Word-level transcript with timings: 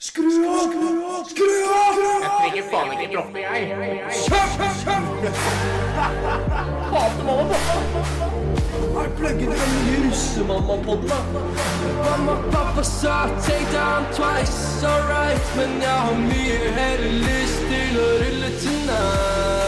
Skru 0.00 0.46
av! 0.46 1.24
Skru 1.26 1.46
av! 1.74 1.96
Jeg 1.98 2.28
trenger 2.38 2.66
faen 2.70 2.92
ikke 2.94 3.06
droppe, 3.12 3.40
jeg. 3.42 3.62
Er 8.98 9.10
pluggen 9.18 9.50
den 9.50 9.72
nye 9.74 9.96
russemamma-podden? 10.04 11.34
Mamma, 11.98 12.36
pappa 12.54 12.84
sa 12.86 13.16
take 13.42 13.66
down 13.72 14.06
twice, 14.14 14.84
alright 14.86 15.56
Men 15.56 15.82
jeg 15.82 15.98
har 16.06 16.20
mye 16.28 16.60
heller 16.78 17.18
lyst 17.26 17.66
til 17.66 17.98
å 17.98 18.12
rulle 18.22 18.54
tonight 18.62 19.67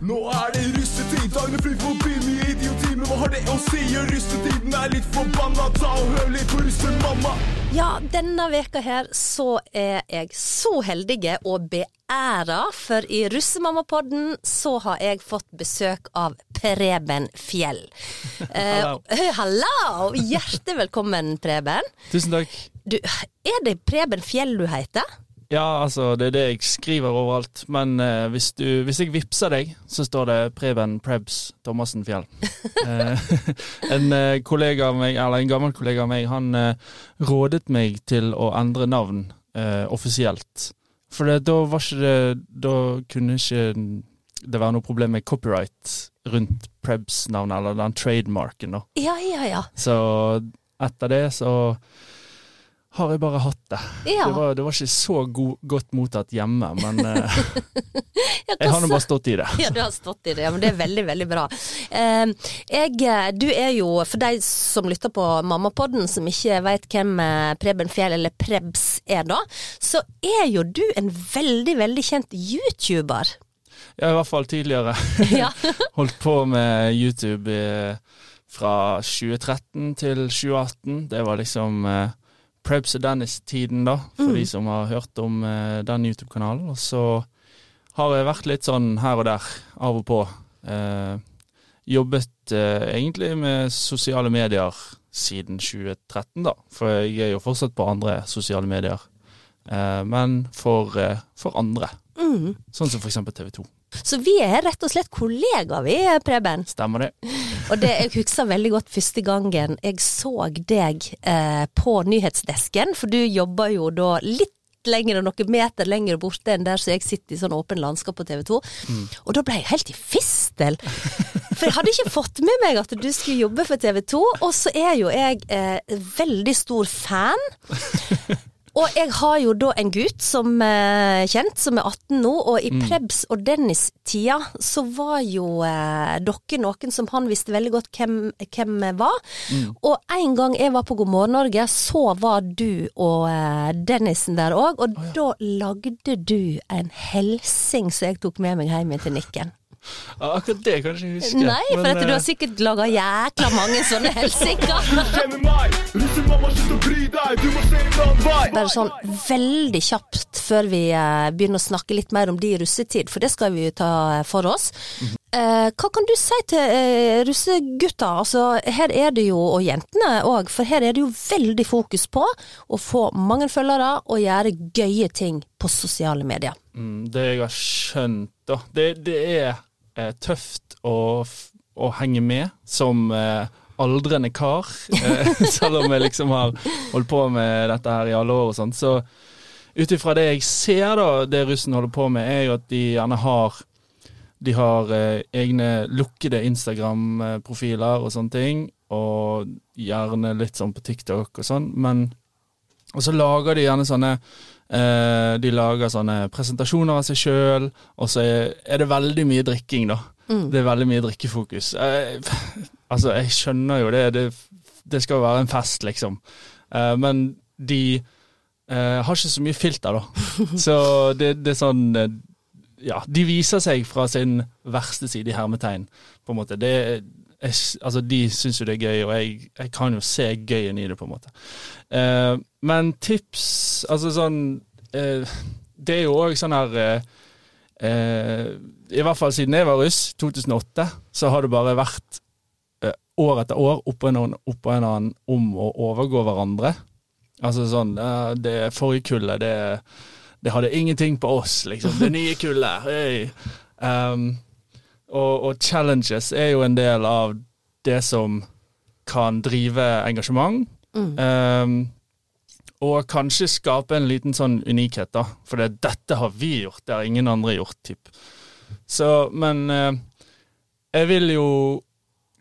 Nå 0.00 0.16
er 0.32 0.54
det 0.54 0.62
russetid, 0.78 1.26
dagene 1.28 1.58
flyr 1.60 1.74
forbi 1.76 2.14
mye 2.24 2.44
idioti. 2.54 2.94
Men 2.96 3.04
hva 3.04 3.18
har 3.20 3.32
det 3.34 3.42
å 3.52 3.56
si? 3.66 3.82
Russetiden 4.08 4.72
er 4.72 4.94
litt 4.94 5.08
forbanna. 5.12 5.66
Ta 5.76 5.90
og 5.92 6.14
hør 6.14 6.30
litt 6.32 6.48
på 6.48 6.60
russemamma. 6.62 7.34
Ja, 7.76 7.90
denne 8.08 8.46
veka 8.48 8.80
her 8.80 9.10
så 9.12 9.58
er 9.76 10.00
jeg 10.08 10.32
så 10.32 10.80
heldig 10.88 11.36
og 11.44 11.68
beæra, 11.68 12.62
for 12.72 13.04
i 13.12 13.26
Russemammapodden 13.28 14.38
så 14.40 14.78
har 14.86 15.04
jeg 15.04 15.20
fått 15.20 15.46
besøk 15.52 16.08
av 16.16 16.40
Preben 16.56 17.28
Fjell. 17.36 17.84
Hallo. 18.56 19.02
Eh, 19.04 19.28
hallo! 19.42 20.14
Hjertelig 20.16 20.80
velkommen, 20.86 21.34
Preben. 21.44 21.92
Tusen 22.08 22.40
takk. 22.40 22.56
Du, 22.88 22.96
er 22.96 23.66
det 23.68 23.82
Preben 23.84 24.24
Fjell 24.24 24.56
du 24.56 24.64
heter? 24.64 25.20
Ja, 25.50 25.82
altså, 25.82 26.12
det 26.14 26.28
er 26.28 26.34
det 26.36 26.42
jeg 26.44 26.58
skriver 26.62 27.10
overalt. 27.10 27.64
Men 27.72 27.98
eh, 28.00 28.28
hvis, 28.30 28.52
du, 28.54 28.84
hvis 28.86 29.00
jeg 29.02 29.10
vippser 29.14 29.50
deg, 29.50 29.72
så 29.90 30.04
står 30.06 30.28
det 30.30 30.38
Preben 30.58 30.98
Prebz 31.02 31.50
Thomassen 31.66 32.06
Fjell. 32.06 32.26
Eh, 32.80 33.28
en 33.92 34.12
eh, 34.16 34.38
kollega 34.46 34.86
av 34.88 34.96
meg, 34.96 35.18
eller 35.20 35.42
en 35.42 35.50
gammel 35.50 35.72
kollega 35.76 36.06
av 36.06 36.08
meg, 36.08 36.24
han 36.30 36.54
eh, 36.56 36.94
rådet 37.28 37.68
meg 37.68 37.98
til 38.08 38.30
å 38.32 38.48
endre 38.56 38.86
navn 38.88 39.26
eh, 39.52 39.84
offisielt. 39.92 40.70
For 41.12 41.28
det, 41.28 41.42
da 41.44 41.58
var 41.68 41.82
ikke 41.82 41.98
det 42.00 42.14
Da 42.64 42.74
kunne 43.10 43.36
ikke 43.36 43.66
det 44.40 44.62
være 44.62 44.76
noe 44.78 44.86
problem 44.86 45.12
med 45.18 45.26
copyright 45.28 45.96
rundt 46.32 46.70
Prebz-navnet, 46.80 47.58
eller 47.58 47.76
den 47.82 47.96
trademarken, 48.00 48.78
da. 48.78 48.82
Ja, 48.96 49.18
ja, 49.20 49.44
ja. 49.50 49.62
Så 49.76 49.98
etter 50.80 51.12
det 51.12 51.24
så 51.36 51.52
har 52.98 53.12
jeg 53.12 53.20
bare 53.22 53.38
hatt 53.38 53.60
det. 53.70 53.78
Ja. 54.10 54.24
Det, 54.26 54.34
var, 54.34 54.54
det 54.58 54.64
var 54.66 54.74
ikke 54.74 54.90
så 54.90 55.20
god, 55.30 55.52
godt 55.72 55.92
mottatt 55.94 56.32
hjemme, 56.34 56.72
men 56.80 56.98
eh, 57.12 57.36
Ja, 58.50 58.56
jeg 58.58 58.72
har 58.72 58.82
nå 58.82 58.88
bare 58.90 59.04
stått 59.04 59.30
i 59.30 59.36
det. 59.38 59.46
Ja, 59.62 59.70
du 59.70 59.78
har 59.82 59.92
stått 59.94 60.26
i 60.26 60.34
det, 60.34 60.42
ja, 60.42 60.50
men 60.50 60.62
det 60.62 60.72
er 60.72 60.80
veldig, 60.80 61.04
veldig 61.06 61.28
bra. 61.30 61.44
Eh, 61.94 62.32
jeg, 62.72 62.96
du 63.38 63.46
er 63.52 63.70
jo, 63.76 63.92
for 64.08 64.22
de 64.22 64.40
som 64.44 64.88
lytter 64.90 65.12
på 65.14 65.26
Mammapodden, 65.46 66.08
som 66.10 66.26
ikke 66.30 66.58
vet 66.66 66.88
hvem 66.90 67.14
eh, 67.22 67.52
Preben 67.62 67.92
Fjell 67.92 68.16
eller 68.18 68.34
Prebz 68.42 68.88
er 69.06 69.28
da, 69.28 69.38
så 69.78 70.02
er 70.26 70.48
jo 70.50 70.66
du 70.66 70.82
en 70.98 71.12
veldig, 71.12 71.76
veldig 71.78 72.06
kjent 72.10 72.34
YouTuber. 72.34 73.36
Har 74.00 74.14
i 74.14 74.16
hvert 74.18 74.28
fall 74.28 74.46
tidligere 74.50 74.96
holdt 75.98 76.18
på 76.22 76.40
med 76.50 76.96
YouTube 76.96 77.54
eh, 77.54 77.94
fra 78.50 78.74
2013 79.04 79.94
til 80.00 80.24
2018. 80.26 81.04
Det 81.12 81.22
var 81.26 81.38
liksom 81.38 81.84
eh, 81.86 82.16
Prebz 82.66 82.94
og 82.98 83.02
Dennis-tiden, 83.04 83.84
da, 83.88 83.96
for 84.18 84.36
de 84.36 84.44
som 84.48 84.68
har 84.70 84.90
hørt 84.90 85.20
om 85.22 85.40
uh, 85.46 85.80
den 85.86 86.06
YouTube-kanalen. 86.10 86.68
Og 86.72 86.78
så 86.78 87.02
har 87.96 88.14
jeg 88.16 88.28
vært 88.28 88.48
litt 88.50 88.68
sånn 88.68 88.92
her 89.02 89.22
og 89.22 89.26
der, 89.28 89.50
av 89.80 90.00
og 90.02 90.06
på. 90.08 90.20
Uh, 90.66 91.16
jobbet 91.90 92.54
uh, 92.54 92.86
egentlig 92.92 93.32
med 93.40 93.72
sosiale 93.74 94.30
medier 94.32 94.76
siden 95.10 95.58
2013, 95.58 96.44
da. 96.46 96.54
For 96.70 97.00
jeg 97.00 97.30
er 97.30 97.34
jo 97.34 97.42
fortsatt 97.42 97.74
på 97.74 97.88
andre 97.90 98.20
sosiale 98.30 98.68
medier. 98.70 99.00
Men 99.70 100.48
for, 100.56 100.96
for 101.38 101.58
andre. 101.60 101.90
Sånn 102.16 102.90
som 102.90 103.04
eksempel 103.04 103.34
TV 103.36 103.50
2. 103.60 103.66
Så 103.90 104.20
vi 104.22 104.36
er 104.42 104.62
rett 104.64 104.86
og 104.86 104.92
slett 104.92 105.10
kollegaer, 105.12 105.82
vi, 105.86 105.96
Preben. 106.24 106.64
Stemmer 106.68 107.06
det? 107.06 107.10
Og 107.70 107.78
det 107.82 107.90
jeg 107.90 108.12
husker 108.16 108.48
veldig 108.50 108.72
godt 108.76 108.90
første 108.90 109.22
gangen 109.26 109.76
jeg 109.82 110.00
så 110.02 110.48
deg 110.50 111.04
eh, 111.22 111.66
på 111.78 112.00
nyhetsdesken, 112.06 112.96
for 112.98 113.10
du 113.12 113.20
jobber 113.20 113.74
jo 113.74 113.90
da 113.94 114.16
litt 114.24 114.54
lenger 114.88 115.18
og 115.20 115.26
noen 115.26 115.50
meter 115.52 115.88
lenger 115.88 116.16
borte 116.20 116.54
enn 116.54 116.64
der 116.64 116.80
så 116.80 116.94
jeg 116.94 117.04
sitter 117.04 117.36
i 117.36 117.40
sånn 117.40 117.52
åpen 117.52 117.80
landskap 117.82 118.16
på 118.16 118.24
TV 118.24 118.40
2. 118.48 118.60
Og 119.26 119.34
da 119.36 119.42
ble 119.44 119.58
jeg 119.58 119.68
helt 119.68 119.92
i 119.92 119.96
fistel. 119.96 120.78
For 120.80 121.68
jeg 121.68 121.76
hadde 121.76 121.92
ikke 121.92 122.12
fått 122.14 122.40
med 122.46 122.64
meg 122.64 122.80
at 122.80 122.94
du 122.96 123.10
skulle 123.12 123.42
jobbe 123.42 123.66
for 123.68 123.80
TV 123.80 124.00
2, 124.14 124.22
og 124.40 124.54
så 124.56 124.72
er 124.72 124.94
jo 124.96 125.12
jeg 125.12 125.42
eh, 125.52 125.80
veldig 126.16 126.54
stor 126.56 126.88
fan. 126.88 127.44
Og 128.78 128.94
jeg 128.94 129.10
har 129.18 129.38
jo 129.42 129.54
da 129.58 129.72
en 129.80 129.90
gutt 129.90 130.22
som 130.22 130.60
er 130.62 131.26
kjent, 131.30 131.58
som 131.58 131.78
er 131.80 131.88
18 131.88 132.20
nå, 132.22 132.32
og 132.52 132.62
i 132.62 132.70
Prebz 132.84 133.24
og 133.32 133.42
Dennis-tida 133.46 134.38
så 134.62 134.84
var 134.94 135.20
jo 135.26 135.62
eh, 135.66 136.16
dere 136.22 136.60
noen 136.62 136.94
som 136.94 137.08
han 137.10 137.26
visste 137.30 137.54
veldig 137.54 137.72
godt 137.74 137.90
hvem, 137.98 138.16
hvem 138.38 138.76
var. 139.00 139.16
Og 139.82 139.96
en 140.16 140.36
gang 140.38 140.54
jeg 140.58 140.74
var 140.76 140.86
på 140.86 140.94
God 141.00 141.10
morgen 141.10 141.34
Norge, 141.34 141.66
så 141.70 142.14
var 142.20 142.42
du 142.46 142.86
og 142.94 143.26
eh, 143.30 143.70
Dennisen 143.74 144.38
der 144.38 144.54
òg, 144.54 144.78
og 144.78 144.98
da 145.16 145.32
lagde 145.40 146.16
du 146.16 146.58
en 146.70 146.90
helsing 147.10 147.90
som 147.90 148.10
jeg 148.12 148.20
tok 148.22 148.38
med 148.38 148.60
meg 148.62 148.70
hjem 148.70 148.94
til 149.02 149.18
Nikken. 149.18 149.56
Ja, 150.20 150.26
akkurat 150.36 150.64
det 150.64 150.82
kan 150.84 150.96
jeg 150.96 151.00
ikke 151.00 151.14
huske. 151.24 151.44
Nei, 151.46 151.64
for 151.70 151.76
men, 151.80 151.90
at 151.90 151.96
du 152.02 152.08
har 152.10 152.18
eh, 152.18 152.22
sikkert 152.24 152.60
laga 152.64 152.84
jækla 152.90 153.48
mange 153.54 153.84
sånne 153.88 154.10
helsinger. 154.12 154.80
Bare 158.54 158.68
sånn 158.70 158.90
veldig 159.24 159.80
kjapt 159.84 160.40
før 160.40 160.68
vi 160.70 160.92
eh, 160.92 161.30
begynner 161.32 161.60
å 161.60 161.64
snakke 161.64 161.94
litt 161.96 162.12
mer 162.16 162.30
om 162.32 162.38
de 162.40 162.48
i 162.54 162.58
russetid, 162.60 163.10
for 163.12 163.20
det 163.24 163.30
skal 163.32 163.52
vi 163.56 163.64
jo 163.68 163.72
ta 163.80 163.90
eh, 164.18 164.24
for 164.28 164.42
oss. 164.50 164.70
Eh, 165.30 165.68
hva 165.70 165.88
kan 165.94 166.04
du 166.08 166.14
si 166.18 166.38
til 166.50 166.74
eh, 166.74 167.20
russegutta? 167.26 168.08
Altså, 168.22 168.40
her 168.66 168.90
er 168.92 169.10
det 169.16 169.24
jo, 169.28 169.38
og 169.38 169.62
jentene 169.64 170.20
òg, 170.26 170.50
for 170.52 170.64
her 170.68 170.80
er 170.84 170.92
det 170.96 171.02
jo 171.04 171.10
veldig 171.14 171.66
fokus 171.68 172.04
på 172.10 172.24
å 172.26 172.76
få 172.80 173.02
mange 173.16 173.48
følgere 173.52 173.92
og 174.10 174.20
gjøre 174.20 174.56
gøye 174.76 175.08
ting 175.14 175.40
på 175.60 175.66
sosiale 175.70 176.24
medier. 176.26 176.54
mm, 176.74 177.04
det 177.14 177.24
jeg 177.30 177.40
har 177.40 177.54
skjønt, 177.54 178.30
da 178.48 178.56
Det, 178.74 178.88
det 179.06 179.18
er 179.38 179.52
eh, 180.00 180.12
tøft 180.18 180.78
å, 180.86 181.22
å 181.76 181.90
henge 182.00 182.22
med 182.24 182.50
som 182.64 183.08
eh, 183.14 183.46
aldrende 183.80 184.32
kar. 184.34 184.68
Eh, 184.96 185.32
selv 185.56 185.82
om 185.82 185.92
jeg 185.92 186.06
liksom 186.08 186.32
har 186.34 186.54
holdt 186.92 187.10
på 187.10 187.24
med 187.32 187.70
dette 187.72 187.96
her 187.98 188.10
i 188.10 188.16
alle 188.16 188.36
år 188.36 188.52
og 188.52 188.56
sånn. 188.58 188.74
Så 188.76 188.98
ut 189.76 189.94
ifra 189.94 190.16
det 190.18 190.26
jeg 190.32 190.44
ser, 190.46 190.94
da, 190.98 191.26
det 191.30 191.46
russen 191.48 191.76
holder 191.76 191.92
på 191.94 192.08
med, 192.12 192.26
er 192.28 192.48
jo 192.48 192.56
at 192.58 192.68
de 192.72 192.84
gjerne 192.96 193.20
har 193.22 193.60
de 194.40 194.52
har 194.56 194.88
eh, 194.96 195.22
egne 195.36 195.84
lukkede 195.92 196.40
Instagram-profiler 196.48 198.00
og 198.00 198.12
sånne 198.14 198.32
ting, 198.32 198.62
og 198.90 199.50
gjerne 199.76 200.32
litt 200.38 200.56
sånn 200.56 200.72
på 200.74 200.82
TikTok 200.84 201.42
og 201.42 201.46
sånn, 201.46 201.70
men 201.76 202.08
Og 202.90 203.04
så 203.06 203.12
lager 203.14 203.54
de 203.54 203.62
gjerne 203.62 203.84
sånne 203.86 204.08
De 204.70 205.50
lager 205.50 205.90
sånne 205.90 206.28
presentasjoner 206.30 207.00
av 207.00 207.02
seg 207.02 207.18
sjøl, 207.18 207.64
og 207.98 208.10
så 208.12 208.22
er, 208.22 208.78
det 208.78 208.86
veldig 208.86 209.24
mye 209.26 209.42
drikking, 209.48 209.88
da. 209.90 209.96
Det 210.30 210.60
er 210.60 210.66
veldig 210.66 210.86
mye 210.86 211.02
drikkefokus. 211.02 211.72
Eh, 211.74 212.20
altså, 212.90 213.12
jeg 213.16 213.32
skjønner 213.34 213.82
jo 213.82 213.90
det, 213.90 214.02
det, 214.14 214.24
det 214.86 215.02
skal 215.02 215.18
jo 215.18 215.24
være 215.24 215.44
en 215.44 215.50
fest, 215.50 215.84
liksom. 215.86 216.20
Eh, 216.70 216.94
men 217.02 217.24
de 217.58 217.82
eh, 217.98 218.98
har 219.02 219.10
ikke 219.10 219.32
så 219.34 219.42
mye 219.42 219.58
filter, 219.58 219.98
da. 219.98 220.26
Så 220.66 220.76
det, 221.18 221.32
det 221.44 221.54
er 221.54 221.58
sånn 221.58 221.88
eh, 221.98 222.12
ja, 222.86 223.02
de 223.06 223.26
viser 223.28 223.60
seg 223.60 223.82
fra 223.88 224.06
sin 224.08 224.38
verste 224.70 225.10
side 225.10 225.32
i 225.32 225.36
hermetegn, 225.36 225.88
på 226.24 226.32
en 226.32 226.38
måte. 226.38 226.56
Det, 226.60 227.02
jeg, 227.40 227.54
altså, 227.80 228.00
de 228.04 228.20
syns 228.32 228.60
jo 228.60 228.66
det 228.68 228.76
er 228.76 228.84
gøy, 228.84 229.04
og 229.06 229.12
jeg, 229.16 229.50
jeg 229.58 229.72
kan 229.72 229.96
jo 229.96 230.02
se 230.04 230.26
gøyen 230.36 230.78
i 230.78 230.86
det, 230.90 230.96
på 230.98 231.06
en 231.06 231.14
måte. 231.14 231.32
Eh, 231.90 232.34
men 232.68 232.92
tips 233.00 233.46
Altså 233.90 234.12
sånn 234.14 234.36
eh, 234.94 235.24
Det 235.74 235.94
er 235.96 236.04
jo 236.04 236.18
òg 236.20 236.36
sånn 236.38 236.54
her 236.54 236.76
eh, 236.78 237.08
eh, 237.88 238.44
I 238.92 239.06
hvert 239.06 239.18
fall 239.18 239.32
siden 239.34 239.56
jeg 239.56 239.68
var 239.68 239.80
russ, 239.80 240.02
2008, 240.20 240.86
så 241.16 241.32
har 241.32 241.46
det 241.46 241.52
bare 241.54 241.74
vært 241.78 242.20
eh, 242.84 242.94
år 243.24 243.42
etter 243.42 243.58
år 243.58 243.82
oppå 243.88 244.12
en, 244.12 244.36
oppå 244.36 244.76
en 244.76 244.86
annen 244.92 245.10
om 245.30 245.50
å 245.56 245.72
overgå 245.88 246.22
hverandre. 246.28 246.74
Altså 247.40 247.64
sånn 247.70 247.96
eh, 247.96 248.32
Det 248.36 248.56
forrige 248.76 249.14
kullet, 249.14 249.40
det 249.40 249.54
det 250.40 250.54
hadde 250.54 250.70
ingenting 250.72 251.18
på 251.20 251.28
oss, 251.28 251.66
liksom. 251.68 251.98
Det 252.00 252.08
nye 252.14 252.34
kullet. 252.40 252.86
Hey. 252.86 253.26
Um, 253.76 254.38
og, 255.10 255.44
og 255.50 255.56
challenges 255.62 256.32
er 256.32 256.52
jo 256.54 256.62
en 256.62 256.76
del 256.78 257.04
av 257.06 257.34
det 257.84 258.00
som 258.04 258.42
kan 259.10 259.40
drive 259.42 259.82
engasjement. 260.06 260.68
Um, 260.94 261.74
og 262.80 263.04
kanskje 263.10 263.48
skape 263.50 263.96
en 263.98 264.06
liten 264.08 264.32
sånn 264.36 264.60
unikhet, 264.66 265.10
da. 265.12 265.24
For 265.44 265.60
det, 265.60 265.80
dette 265.84 266.16
har 266.16 266.30
vi 266.32 266.62
gjort, 266.62 266.80
det 266.86 266.94
har 266.96 267.04
ingen 267.08 267.28
andre 267.28 267.58
gjort, 267.58 267.76
typ. 267.84 268.08
Så, 268.88 269.28
men 269.32 269.66
eh, 269.70 269.98
jeg 270.96 271.08
vil 271.10 271.28
jo 271.34 271.48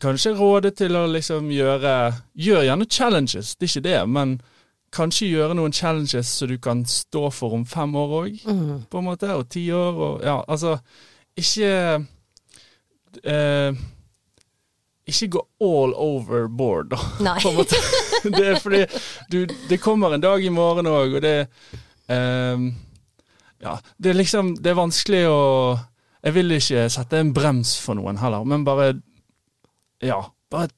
kanskje 0.02 0.32
råde 0.38 0.72
til 0.78 0.96
å 0.96 1.04
liksom 1.12 1.50
gjøre 1.52 1.92
Gjør 2.40 2.64
gjerne 2.70 2.88
challenges, 2.88 3.56
det 3.60 3.68
er 3.68 3.72
ikke 3.74 3.86
det, 3.90 3.98
men 4.16 4.38
kanskje 4.96 5.28
gjøre 5.34 5.58
noen 5.60 5.76
challenges 5.76 6.32
så 6.40 6.48
du 6.50 6.56
kan 6.64 6.86
stå 6.88 7.28
for 7.36 7.58
om 7.60 7.66
fem 7.70 7.94
år 8.00 8.16
òg, 8.24 8.40
Mm. 8.48 8.86
på 8.90 9.02
en 9.02 9.06
måte, 9.10 9.34
og 9.36 9.50
ti 9.52 9.68
år, 9.76 9.94
og 10.08 10.24
ja, 10.26 10.40
altså 10.48 10.78
Ikke 11.38 12.06
eh, 13.24 13.74
Ikke 15.10 15.28
gå 15.36 15.42
all 15.66 15.94
overboard, 15.98 16.90
da, 16.94 17.00
Nei. 17.28 17.38
Det 18.24 18.46
er 18.46 18.60
fordi 18.60 18.84
du, 19.32 19.46
det 19.70 19.80
kommer 19.82 20.14
en 20.14 20.22
dag 20.24 20.44
i 20.44 20.52
morgen 20.54 20.90
òg, 20.92 21.18
og 21.20 21.22
det 21.26 21.36
eh, 22.12 22.66
Ja, 23.64 23.78
det 23.98 24.10
er 24.14 24.20
liksom 24.20 24.56
Det 24.60 24.72
er 24.74 24.80
vanskelig 24.80 25.24
å 25.32 25.40
Jeg 26.26 26.36
vil 26.36 26.52
ikke 26.58 26.88
sette 26.92 27.20
en 27.24 27.34
brems 27.34 27.78
for 27.80 27.96
noen 28.00 28.20
heller, 28.22 28.44
men 28.48 28.66
bare 28.68 28.94
Ja, 30.04 30.22
bare 30.52 30.70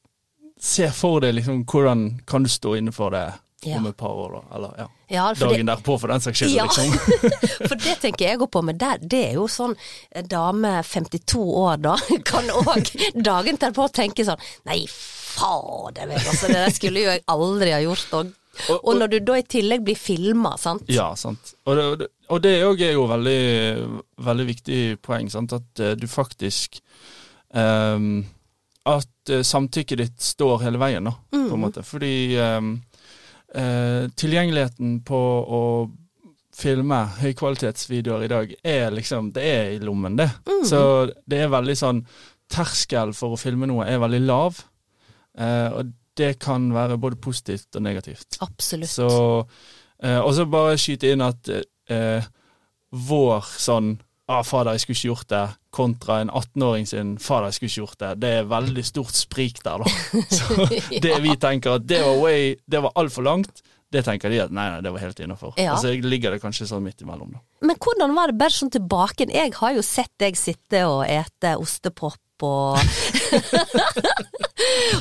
se 0.62 0.92
for 0.94 1.24
deg 1.24 1.34
liksom 1.40 1.64
hvordan 1.66 2.22
kan 2.30 2.44
du 2.46 2.50
stå 2.50 2.76
inne 2.78 2.92
for 2.94 3.10
det 3.14 3.26
Ja. 3.64 3.78
om 3.78 3.86
et 3.86 3.98
par 3.98 4.10
år, 4.10 4.32
da. 4.40 4.56
Eller 4.58 4.72
ja, 4.80 4.88
Ja, 5.12 5.26
Dagen 5.38 5.66
det, 5.66 5.76
derpå, 5.76 6.00
for 6.02 6.08
den 6.10 6.22
saks 6.24 6.40
skyld, 6.40 6.56
Ja. 6.56 6.64
liksom. 6.66 6.92
For 7.70 7.76
det 7.78 7.98
tenker 8.02 8.26
jeg 8.26 8.40
òg 8.40 8.48
på, 8.52 8.62
men 8.66 8.78
det, 8.82 8.94
det 9.12 9.20
er 9.30 9.34
jo 9.38 9.46
sånn 9.52 9.76
dame 10.32 10.72
52 10.88 11.44
år 11.62 11.78
da, 11.84 11.96
kan 12.32 12.50
òg 12.50 12.90
dagen 13.22 13.60
derpå 13.62 13.86
tenke 13.94 14.26
sånn 14.26 14.42
Nei, 14.66 14.80
fader 14.90 16.10
altså 16.18 16.48
det 16.50 16.58
der 16.58 16.74
skulle 16.76 17.04
jo 17.06 17.12
jeg 17.14 17.24
aldri 17.32 17.72
ha 17.76 17.80
gjort. 17.86 18.14
Og, 18.20 18.32
Og- 18.68 18.82
og 18.84 18.98
når 19.00 19.08
du 19.14 19.20
da 19.30 19.38
i 19.40 19.44
tillegg 19.48 19.84
blir 19.86 19.96
filma, 19.96 20.58
sant. 20.60 20.84
Ja, 20.92 21.14
sant. 21.16 21.54
Og 21.66 21.78
det, 21.78 22.08
og 22.30 22.42
det- 22.42 22.58
er 22.60 22.92
jo 22.98 23.06
veldig, 23.08 24.02
veldig 24.20 24.46
viktig 24.50 24.82
poeng, 25.02 25.30
sant. 25.32 25.54
At 25.54 25.80
eh, 25.80 25.94
du 25.96 26.08
faktisk 26.08 26.82
um, 27.54 28.26
At 28.86 29.30
eh, 29.30 29.44
samtykket 29.46 29.98
ditt 30.02 30.22
står 30.22 30.64
hele 30.64 30.80
veien, 30.82 31.04
da, 31.06 31.12
på 31.32 31.54
en 31.54 31.62
måte. 31.62 31.84
Fordi 31.86 32.34
ehm, 32.42 32.72
eh, 33.56 34.10
tilgjengeligheten 34.18 35.00
på 35.08 35.22
å 35.42 35.64
filme 36.56 36.98
høykvalitetsvideoer 37.22 38.26
i 38.26 38.32
dag 38.32 38.52
er 38.68 38.92
liksom 38.92 39.32
Det 39.36 39.44
er 39.44 39.70
i 39.76 39.80
lommen, 39.80 40.18
det. 40.20 40.30
Så 40.68 40.82
det 41.26 41.46
er 41.46 41.54
veldig 41.54 41.78
sånn 41.80 42.04
Terskel 42.52 43.14
for 43.16 43.36
å 43.36 43.40
filme 43.40 43.70
noe 43.70 43.86
er 43.88 44.02
veldig 44.02 44.22
lav. 44.26 44.58
Eh, 45.40 45.70
og 45.72 45.94
det 46.20 46.34
kan 46.44 46.66
være 46.76 47.00
både 47.00 47.20
positivt 47.24 47.78
og 47.80 47.86
negativt. 47.86 48.36
Absolutt. 48.44 48.92
Så, 48.92 49.08
eh, 50.04 50.20
og 50.20 50.34
så 50.36 50.46
bare 50.52 50.76
skyte 50.82 51.14
inn 51.14 51.24
at 51.24 51.48
eh, 51.48 52.28
vår 52.92 53.48
sånn 53.56 53.94
ah, 54.32 54.44
'fader, 54.46 54.76
jeg 54.76 54.84
skulle 54.84 54.98
ikke 54.98 55.10
gjort 55.12 55.28
det', 55.34 55.58
kontra 55.72 56.22
en 56.22 56.30
18-åring 56.30 56.88
sin 56.88 57.18
'fader, 57.18 57.50
jeg 57.52 57.54
skulle 57.54 57.72
ikke 57.72 57.82
gjort 57.82 58.00
det', 58.00 58.22
det 58.22 58.32
er 58.38 58.50
veldig 58.52 58.86
stort 58.86 59.20
sprik 59.20 59.62
der, 59.64 59.84
da. 59.84 59.92
Så 60.38 60.70
det 61.04 61.20
vi 61.24 61.36
tenker 61.36 61.78
at 61.80 61.88
det 61.88 62.02
var 62.06 62.18
way, 62.24 62.56
det 62.72 62.82
var 62.84 62.96
altfor 62.96 63.28
langt, 63.28 63.64
det 63.92 64.06
tenker 64.08 64.32
de 64.32 64.40
at 64.40 64.52
nei, 64.56 64.70
nei, 64.72 64.82
det 64.84 64.92
var 64.94 65.04
helt 65.04 65.20
innafor. 65.20 65.56
Ja. 65.60 65.76
Og 65.76 65.84
så 65.84 65.92
ligger 66.00 66.32
det 66.32 66.40
kanskje 66.44 66.70
sånn 66.70 66.84
midt 66.86 67.04
imellom, 67.04 67.34
da. 67.36 67.42
Men 67.68 67.76
hvordan 67.76 68.16
var 68.16 68.32
det 68.32 68.38
bare 68.40 68.56
sånn 68.56 68.72
tilbake? 68.72 69.28
Jeg 69.28 69.52
har 69.58 69.76
jo 69.76 69.84
sett 69.84 70.14
deg 70.24 70.40
sitte 70.40 70.86
og 70.88 71.04
ete 71.06 71.58
ostepop 71.60 72.20
og 72.48 72.80